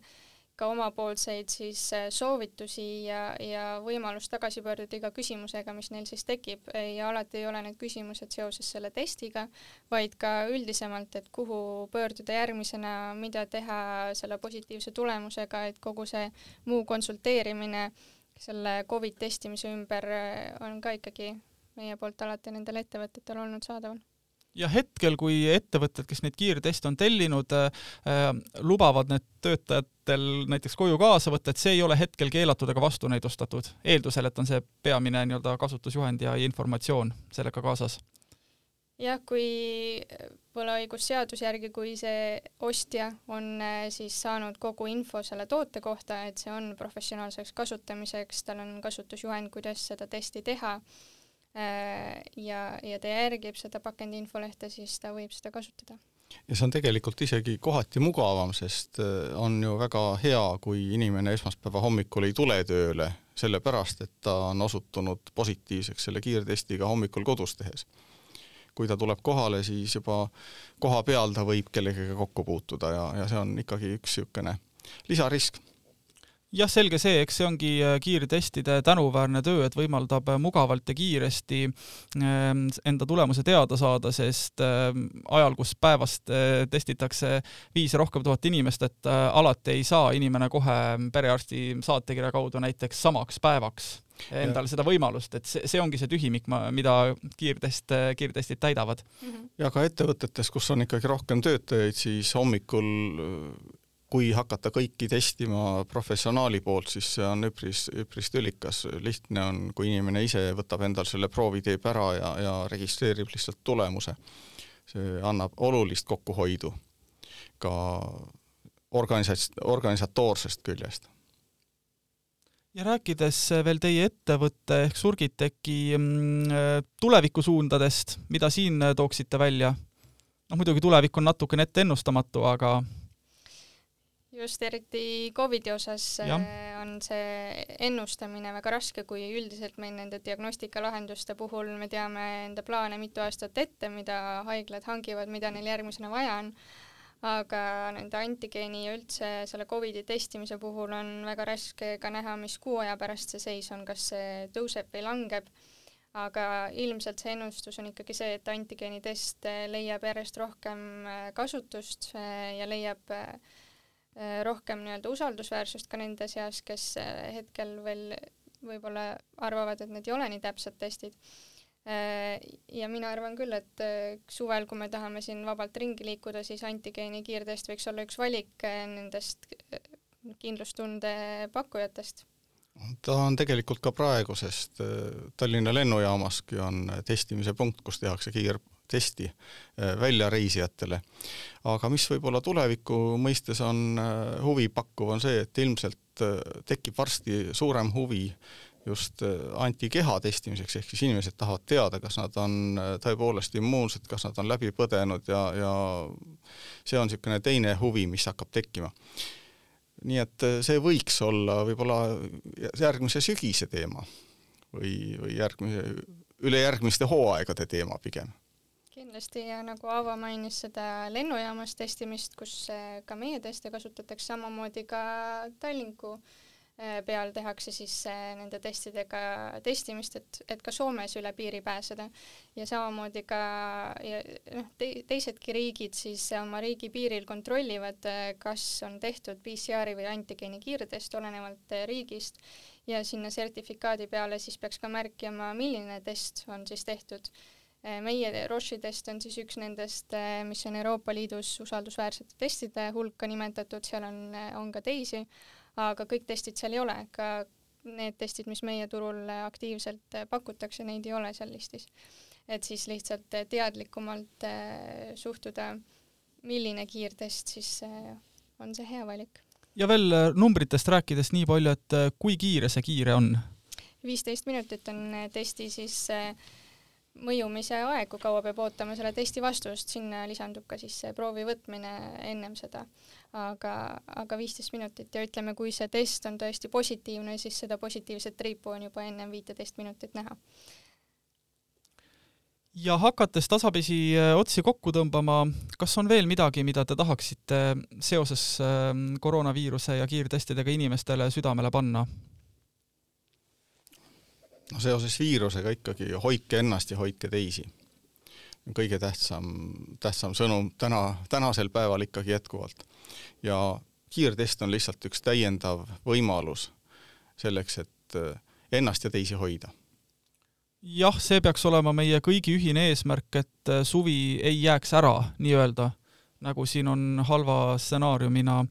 ka 0.56 0.68
omapoolseid 0.72 1.50
siis 1.52 1.80
äh, 1.92 2.06
soovitusi 2.14 2.86
ja, 3.04 3.20
ja 3.40 3.64
võimalust 3.84 4.30
tagasi 4.32 4.62
pöörduda 4.64 4.96
iga 4.98 5.10
küsimusega, 5.14 5.74
mis 5.76 5.90
neil 5.92 6.08
siis 6.08 6.24
tekib. 6.24 6.70
Ja 6.74 7.10
alati 7.10 7.42
ei 7.42 7.46
ole 7.50 7.62
need 7.66 7.78
küsimused 7.80 8.32
seoses 8.32 8.70
selle 8.72 8.90
testiga, 8.94 9.46
vaid 9.92 10.16
ka 10.20 10.48
üldisemalt, 10.52 11.16
et 11.20 11.28
kuhu 11.32 11.60
pöörduda 11.92 12.40
järgmisena, 12.40 12.96
mida 13.18 13.46
teha 13.46 13.78
selle 14.18 14.40
positiivse 14.42 14.94
tulemusega, 14.96 15.66
et 15.70 15.80
kogu 15.80 16.08
see 16.08 16.30
muu 16.64 16.84
konsulteerimine 16.88 17.90
selle 18.36 18.82
Covid 18.88 19.16
testimise 19.20 19.72
ümber 19.72 20.08
äh, 20.12 20.52
on 20.64 20.80
ka 20.80 20.96
ikkagi 20.96 21.34
meie 21.76 21.96
poolt 22.00 22.22
alati 22.24 22.52
nendel 22.52 22.80
ettevõtetel 22.80 23.44
olnud 23.44 23.64
saadaval 23.64 24.00
ja 24.56 24.68
hetkel, 24.72 25.16
kui 25.20 25.44
ettevõtted, 25.52 26.06
kes 26.08 26.22
neid 26.24 26.36
kiirteste 26.38 26.88
on 26.90 26.96
tellinud 26.98 27.52
äh,, 27.56 27.86
lubavad 28.64 29.12
need 29.12 29.24
töötajatel 29.44 30.46
näiteks 30.50 30.76
koju 30.78 30.98
kaasa 31.00 31.32
võtta, 31.34 31.52
et 31.52 31.60
see 31.60 31.76
ei 31.76 31.84
ole 31.84 31.98
hetkel 31.98 32.32
keelatud 32.32 32.70
ega 32.72 32.82
vastunäidustatud, 32.82 33.70
eeldusel, 33.84 34.30
et 34.30 34.42
on 34.42 34.48
see 34.48 34.62
peamine 34.82 35.26
nii-öelda 35.28 35.56
kasutusjuhend 35.60 36.24
ja 36.26 36.36
informatsioon 36.48 37.12
sellega 37.32 37.62
kaasas. 37.62 37.98
Jah, 38.96 39.18
kui 39.28 40.00
võlaõigusseaduse 40.56 41.44
järgi, 41.44 41.68
kui 41.68 41.92
see 42.00 42.38
ostja 42.64 43.10
on 43.28 43.58
äh, 43.60 43.82
siis 43.92 44.16
saanud 44.24 44.56
kogu 44.56 44.88
info 44.88 45.20
selle 45.26 45.44
toote 45.50 45.82
kohta, 45.84 46.22
et 46.24 46.40
see 46.40 46.54
on 46.54 46.70
professionaalseks 46.78 47.52
kasutamiseks, 47.52 48.40
tal 48.48 48.64
on 48.64 48.78
kasutusjuhend, 48.80 49.52
kuidas 49.52 49.84
seda 49.92 50.08
testi 50.08 50.40
teha. 50.46 50.78
Äh, 50.80 51.15
ja, 52.36 52.60
ja 52.82 52.98
ta 53.00 53.08
järgib 53.08 53.56
seda 53.56 53.80
pakendi 53.80 54.20
infolehte, 54.20 54.68
siis 54.72 54.98
ta 55.00 55.12
võib 55.16 55.32
seda 55.32 55.52
kasutada. 55.54 55.98
ja 56.48 56.56
see 56.56 56.66
on 56.66 56.74
tegelikult 56.74 57.20
isegi 57.22 57.56
kohati 57.62 58.02
mugavam, 58.02 58.52
sest 58.56 59.00
äh, 59.00 59.30
on 59.40 59.62
ju 59.62 59.76
väga 59.80 60.02
hea, 60.22 60.42
kui 60.60 60.88
inimene 60.94 61.32
esmaspäeva 61.36 61.80
hommikul 61.80 62.28
ei 62.28 62.34
tule 62.36 62.58
tööle, 62.68 63.10
sellepärast 63.36 64.02
et 64.04 64.12
ta 64.20 64.34
on 64.50 64.62
osutunud 64.62 65.32
positiivseks 65.34 66.08
selle 66.08 66.20
kiirtestiga 66.20 66.88
hommikul 66.88 67.24
kodus 67.24 67.56
tehes. 67.56 67.86
kui 68.76 68.88
ta 68.88 68.96
tuleb 68.96 69.22
kohale, 69.24 69.62
siis 69.64 69.94
juba 69.94 70.28
koha 70.78 71.02
peal 71.02 71.32
ta 71.32 71.46
võib 71.48 71.70
kellegagi 71.72 72.12
kokku 72.16 72.44
puutuda 72.44 72.90
ja, 72.92 73.04
ja 73.22 73.28
see 73.28 73.38
on 73.40 73.58
ikkagi 73.58 73.94
üks 73.96 74.18
niisugune 74.18 74.58
lisarisk 75.08 75.56
jah, 76.54 76.70
selge 76.70 76.98
see, 77.02 77.20
eks 77.24 77.40
see 77.40 77.46
ongi 77.46 77.72
äh, 77.82 77.96
kiirtestide 78.02 78.78
tänuväärne 78.86 79.42
töö, 79.44 79.64
et 79.66 79.76
võimaldab 79.76 80.30
äh, 80.30 80.38
mugavalt 80.42 80.88
ja 80.88 80.96
kiiresti 80.96 81.62
ähm, 81.66 82.66
enda 82.86 83.08
tulemuse 83.08 83.44
teada 83.46 83.78
saada, 83.80 84.12
sest 84.14 84.62
ähm, 84.64 85.08
ajal, 85.32 85.56
kus 85.58 85.74
päevast 85.80 86.30
äh, 86.30 86.64
testitakse 86.70 87.40
viis 87.74 87.94
ja 87.94 88.00
rohkem 88.02 88.24
tuhat 88.26 88.44
inimest, 88.46 88.86
et 88.86 89.06
alati 89.06 89.76
ei 89.76 89.84
saa 89.86 90.10
inimene 90.16 90.48
kohe 90.52 90.76
perearsti 91.12 91.76
saatekirja 91.84 92.32
kaudu 92.34 92.60
näiteks 92.62 93.00
samaks 93.06 93.40
päevaks 93.42 93.96
endale 94.32 94.68
seda 94.70 94.84
võimalust, 94.86 95.34
et 95.36 95.48
see, 95.48 95.66
see 95.68 95.80
ongi 95.82 95.98
see 96.00 96.08
tühimik, 96.08 96.46
mida 96.72 96.94
kiirtest, 97.36 97.92
kiirtestid 98.16 98.60
täidavad. 98.62 99.02
Mhm. 99.20 99.48
ja 99.60 99.70
ka 99.74 99.84
ettevõtetes, 99.84 100.50
kus 100.52 100.70
on 100.72 100.86
ikkagi 100.86 101.10
rohkem 101.10 101.42
töötajaid, 101.44 101.98
siis 101.98 102.32
hommikul 102.38 102.88
kui 104.10 104.30
hakata 104.34 104.70
kõiki 104.70 105.08
testima 105.10 105.84
professionaali 105.90 106.60
poolt, 106.62 106.92
siis 106.94 107.08
see 107.16 107.26
on 107.26 107.48
üpris, 107.48 107.86
üpris 107.90 108.30
tülikas, 108.30 108.84
lihtne 109.02 109.42
on, 109.42 109.60
kui 109.74 109.90
inimene 109.90 110.22
ise 110.22 110.42
võtab 110.56 110.84
endal 110.86 111.08
selle 111.10 111.28
proovi, 111.32 111.62
teeb 111.66 111.86
ära 111.90 112.06
ja, 112.14 112.30
ja 112.42 112.54
registreerib 112.70 113.32
lihtsalt 113.34 113.62
tulemuse. 113.64 114.14
see 114.86 115.18
annab 115.26 115.52
olulist 115.66 116.06
kokkuhoidu 116.06 116.70
ka 117.58 117.72
organisats-, 118.94 119.50
organisatoorsest 119.64 120.62
küljest. 120.62 121.08
ja 122.76 122.84
rääkides 122.84 123.38
veel 123.64 123.80
teie 123.82 124.04
ettevõtte 124.06 124.82
ehk 124.84 124.96
Surgiteki 124.96 125.96
mm, 125.98 126.84
tulevikusuundadest, 127.00 128.18
mida 128.28 128.50
siin 128.50 128.78
tooksite 128.96 129.38
välja? 129.38 129.74
noh, 129.74 130.56
muidugi 130.56 130.80
tulevik 130.80 131.16
on 131.18 131.26
natukene 131.26 131.66
ette 131.66 131.82
ennustamatu, 131.82 132.44
aga 132.46 132.82
just 134.36 134.62
eriti 134.62 135.32
Covidi 135.34 135.72
osas 135.72 136.04
ja. 136.20 136.36
Äh, 136.36 136.72
on 136.80 136.96
see 137.04 137.64
ennustamine 137.88 138.52
väga 138.56 138.74
raske, 138.76 139.04
kui 139.08 139.24
üldiselt 139.38 139.78
meil 139.82 139.96
nende 139.96 140.20
diagnostikalahenduste 140.24 141.36
puhul 141.38 141.72
me 141.80 141.88
teame 141.92 142.24
enda 142.46 142.64
plaane 142.66 142.98
mitu 143.00 143.22
aastat 143.24 143.56
ette, 143.58 143.90
mida 143.92 144.42
haiglad 144.48 144.86
hangivad, 144.88 145.32
mida 145.32 145.50
neil 145.54 145.68
järgmisena 145.72 146.10
vaja 146.12 146.40
on, 146.42 146.52
aga 147.26 147.62
nende 147.96 148.20
antigeeni 148.20 148.84
ja 148.86 148.96
üldse 148.98 149.30
selle 149.50 149.68
Covidi 149.68 150.04
testimise 150.06 150.60
puhul 150.62 150.92
on 150.92 151.14
väga 151.26 151.48
raske 151.48 151.96
ka 152.02 152.12
näha, 152.12 152.36
mis 152.40 152.58
kuu 152.62 152.80
aja 152.84 152.96
pärast 153.00 153.34
see 153.34 153.42
seis 153.42 153.72
on, 153.72 153.86
kas 153.88 154.10
see 154.12 154.50
tõuseb 154.54 154.92
või 154.92 155.06
langeb 155.08 155.48
aga 156.16 156.70
ilmselt 156.72 157.20
see 157.20 157.34
ennustus 157.34 157.76
on 157.80 157.90
ikkagi 157.90 158.14
see, 158.16 158.38
et 158.38 158.48
antigeenitest 158.48 159.48
leiab 159.68 160.04
järjest 160.08 160.38
rohkem 160.40 160.80
äh, 161.04 161.30
kasutust 161.36 162.14
äh, 162.16 162.56
ja 162.56 162.68
leiab 162.68 163.12
äh, 163.12 163.36
Äh, 163.36 163.65
rohkem 164.46 164.84
nii-öelda 164.84 165.10
usaldusväärsust 165.12 165.90
ka 165.92 166.00
nende 166.00 166.28
seas, 166.30 166.62
kes 166.64 166.94
äh, 167.00 167.34
hetkel 167.40 167.76
veel 167.84 168.08
võib-olla 168.66 169.10
arvavad, 169.44 169.82
et 169.84 169.92
need 169.92 170.08
ei 170.08 170.14
ole 170.16 170.28
nii 170.32 170.40
täpsed 170.44 170.78
testid. 170.80 171.16
Äh, 171.86 172.40
ja 172.72 172.88
mina 172.88 173.12
arvan 173.12 173.36
küll, 173.38 173.52
et 173.52 173.84
suvel, 174.32 174.66
kui 174.66 174.80
me 174.80 174.88
tahame 174.92 175.20
siin 175.24 175.44
vabalt 175.46 175.76
ringi 175.76 176.06
liikuda, 176.08 176.42
siis 176.46 176.64
antigeeni 176.66 177.22
kiirtest 177.26 177.68
võiks 177.70 177.86
olla 177.92 178.06
üks 178.06 178.16
valik 178.18 178.64
nendest 178.64 179.50
kindlustunde 180.42 181.12
pakkujatest 181.54 182.26
ta 183.00 183.14
on 183.24 183.36
tegelikult 183.38 183.80
ka 183.80 183.92
praegu, 183.96 184.34
sest 184.36 184.82
Tallinna 185.40 185.72
lennujaamaski 185.72 186.58
on 186.60 186.82
testimise 187.08 187.54
punkt, 187.56 187.80
kus 187.80 188.02
tehakse 188.02 188.32
kiir, 188.34 188.58
testi 188.88 189.26
äh, 189.28 189.94
väljareisijatele. 190.00 191.00
aga 191.66 191.88
mis 191.90 192.06
võib-olla 192.10 192.40
tuleviku 192.40 193.16
mõistes 193.20 193.60
on 193.64 193.98
äh, 193.98 194.38
huvipakkuv, 194.44 195.16
on 195.16 195.22
see, 195.22 195.42
et 195.42 195.58
ilmselt 195.58 196.24
äh, 196.24 196.38
tekib 196.66 196.96
varsti 196.98 197.46
suurem 197.52 197.92
huvi 197.94 198.28
just 198.86 199.22
antikeha 199.58 200.20
testimiseks, 200.22 200.76
ehk 200.78 200.90
siis 200.92 201.00
inimesed 201.08 201.34
tahavad 201.34 201.64
teada, 201.66 201.98
kas 201.98 202.20
nad 202.20 202.36
on 202.38 202.78
tõepoolest 203.02 203.56
immuunsed, 203.58 204.04
kas 204.06 204.28
nad 204.28 204.36
on 204.38 204.46
läbi 204.46 204.70
põdenud 204.70 205.26
ja, 205.26 205.40
ja 205.58 205.72
see 206.86 207.00
on 207.00 207.10
niisugune 207.10 207.40
teine 207.42 207.72
huvi, 207.80 208.04
mis 208.06 208.28
hakkab 208.30 208.52
tekkima. 208.54 208.92
nii 210.06 210.20
et 210.22 210.46
see 210.62 210.78
võiks 210.78 211.18
olla 211.26 211.64
võib-olla 211.66 211.98
järgmise 212.78 213.24
sügise 213.26 213.66
teema 213.66 214.06
või, 214.70 215.16
või 215.18 215.34
järgmise, 215.34 215.82
ülejärgmiste 216.46 217.04
hooaegade 217.10 217.66
teema 217.66 217.98
pigem 218.02 218.30
kindlasti 218.96 219.44
ja 219.44 219.60
nagu 219.64 219.90
Aavo 219.92 220.14
mainis 220.16 220.62
seda 220.64 221.06
lennujaamas 221.12 221.76
testimist, 221.76 222.36
kus 222.38 222.54
äh, 222.72 223.02
ka 223.04 223.16
meie 223.18 223.42
teste 223.44 223.70
kasutatakse, 223.72 224.30
samamoodi 224.30 224.86
ka 224.88 225.00
Tallinku 225.60 226.14
äh, 226.16 227.02
peal 227.04 227.34
tehakse 227.36 227.74
siis 227.76 227.92
äh, 228.08 228.30
nende 228.38 228.56
testidega 228.64 229.20
testimist, 229.66 230.16
et, 230.16 230.40
et 230.48 230.64
ka 230.64 230.72
Soomes 230.72 231.12
üle 231.20 231.32
piiri 231.36 231.60
pääseda. 231.66 232.08
ja 232.56 232.66
samamoodi 232.70 233.22
ka 233.28 233.40
noh 234.56 234.70
te,, 234.80 234.88
teisedki 235.10 235.56
riigid 235.58 235.98
siis 235.98 236.24
oma 236.40 236.62
riigi 236.64 236.88
piiril 236.94 237.28
kontrollivad, 237.28 238.08
kas 238.40 238.64
on 238.88 238.96
tehtud 239.02 239.44
PCR-i 239.44 239.92
või 239.98 240.08
antigeeni 240.14 240.62
kiirtest, 240.62 241.18
olenevalt 241.20 241.76
riigist, 241.92 242.40
ja 242.88 243.04
sinna 243.04 243.28
sertifikaadi 243.34 244.08
peale 244.08 244.40
siis 244.40 244.56
peaks 244.56 244.80
ka 244.80 244.88
märkima, 244.88 245.52
milline 245.58 246.00
test 246.06 246.46
on 246.48 246.64
siis 246.64 246.88
tehtud 246.88 247.28
meie 247.82 248.46
Roche'i 248.50 248.78
test 248.82 249.08
on 249.12 249.20
siis 249.22 249.36
üks 249.42 249.58
nendest, 249.60 250.12
äh, 250.16 250.42
mis 250.46 250.64
on 250.66 250.76
Euroopa 250.76 251.14
Liidus 251.14 251.52
usaldusväärsete 251.62 252.34
testide 252.38 252.90
hulka 252.94 253.28
nimetatud, 253.30 253.84
seal 253.86 254.06
on, 254.08 254.34
äh, 254.34 254.50
on 254.58 254.72
ka 254.72 254.82
teisi, 254.82 255.22
aga 255.76 256.06
kõik 256.08 256.26
testid 256.26 256.56
seal 256.58 256.76
ei 256.76 256.82
ole, 256.82 256.96
ka 257.12 257.46
need 257.86 258.16
testid, 258.18 258.48
mis 258.50 258.64
meie 258.66 258.88
turul 258.90 259.28
aktiivselt 259.30 260.16
pakutakse, 260.30 260.84
neid 260.84 261.06
ei 261.06 261.12
ole 261.14 261.32
seal 261.34 261.52
listis. 261.52 261.86
et 262.48 262.62
siis 262.64 262.86
lihtsalt 262.86 263.34
teadlikumalt 263.50 264.44
suhtuda, 265.18 265.76
milline 266.42 266.86
kiirtest 266.86 267.48
siis 267.48 267.80
on 268.58 268.74
see 268.74 268.86
hea 268.86 269.06
valik. 269.06 269.42
ja 269.76 269.86
veel 269.88 270.34
numbritest 270.34 270.88
rääkides 270.88 271.32
nii 271.32 271.46
palju, 271.46 271.70
et 271.70 272.14
kui 272.18 272.36
kiire 272.36 272.68
see 272.68 272.82
kiire 272.82 273.14
on? 273.14 273.36
viisteist 274.06 274.46
minutit 274.46 274.88
on 274.88 275.14
testi 275.32 275.70
siis 275.70 276.08
äh, 276.10 276.34
mõjumise 277.24 277.78
aeg, 277.86 278.08
kui 278.10 278.20
kaua 278.22 278.42
peab 278.44 278.58
ootama 278.64 278.96
selle 278.96 279.12
testi 279.16 279.42
vastust, 279.44 279.92
sinna 279.92 280.24
lisandub 280.28 280.66
ka 280.68 280.78
siis 280.80 280.96
see 281.02 281.12
proovi 281.16 281.46
võtmine 281.48 281.92
ennem 282.30 282.56
seda. 282.58 282.86
aga, 283.36 284.00
aga 284.16 284.36
viisteist 284.38 284.72
minutit 284.72 285.14
ja 285.14 285.22
ütleme, 285.26 285.54
kui 285.54 285.72
see 285.72 285.88
test 285.92 286.26
on 286.26 286.38
tõesti 286.40 286.70
positiivne, 286.72 287.36
siis 287.38 287.58
seda 287.58 287.78
positiivset 287.78 288.36
triipu 288.36 288.70
on 288.72 288.86
juba 288.88 289.02
ennem 289.04 289.30
viiteist 289.30 289.76
minutit 289.76 290.14
näha. 290.14 290.36
ja 292.74 292.98
hakates 292.98 293.48
tasapisi 293.48 294.16
äh, 294.18 294.36
otsi 294.36 294.62
kokku 294.62 294.92
tõmbama, 294.92 295.46
kas 295.78 295.98
on 295.98 296.08
veel 296.08 296.26
midagi, 296.26 296.64
mida 296.64 296.84
te 296.84 296.96
tahaksite 296.96 297.76
seoses 298.00 298.60
ähm, 298.60 299.14
koroonaviiruse 299.20 299.96
ja 299.96 300.06
kiirtestidega 300.06 300.70
inimestele 300.70 301.30
südamele 301.30 301.70
panna? 301.70 302.06
No 304.72 304.80
seoses 304.80 305.18
viirusega 305.20 305.70
ikkagi 305.76 306.12
hoidke 306.22 306.58
ennast 306.58 306.90
ja 306.90 306.96
hoidke 306.96 307.28
teisi. 307.28 307.64
kõige 308.74 308.98
tähtsam, 308.98 309.72
tähtsam 310.00 310.34
sõnum 310.34 310.72
täna, 310.78 311.16
tänasel 311.28 311.68
päeval 311.70 312.02
ikkagi 312.02 312.30
jätkuvalt. 312.30 312.86
ja 313.42 313.80
kiirtest 314.10 314.62
on 314.62 314.70
lihtsalt 314.70 315.04
üks 315.04 315.22
täiendav 315.22 315.86
võimalus 316.06 316.70
selleks, 317.36 317.78
et 317.78 318.22
ennast 318.72 319.04
ja 319.04 319.10
teisi 319.10 319.34
hoida 319.34 319.68
jah, 320.86 321.18
see 321.20 321.40
peaks 321.42 321.64
olema 321.68 321.92
meie 321.96 322.20
kõigi 322.24 322.56
ühine 322.56 322.88
eesmärk, 322.90 323.28
et 323.40 323.72
äh, 323.72 323.82
suvi 323.86 324.38
ei 324.42 324.60
jääks 324.62 324.94
ära 324.98 325.14
nii-öelda, 325.42 325.90
nagu 326.46 326.66
siin 326.68 326.88
on 326.92 327.24
halva 327.26 327.76
stsenaariumina 327.80 328.62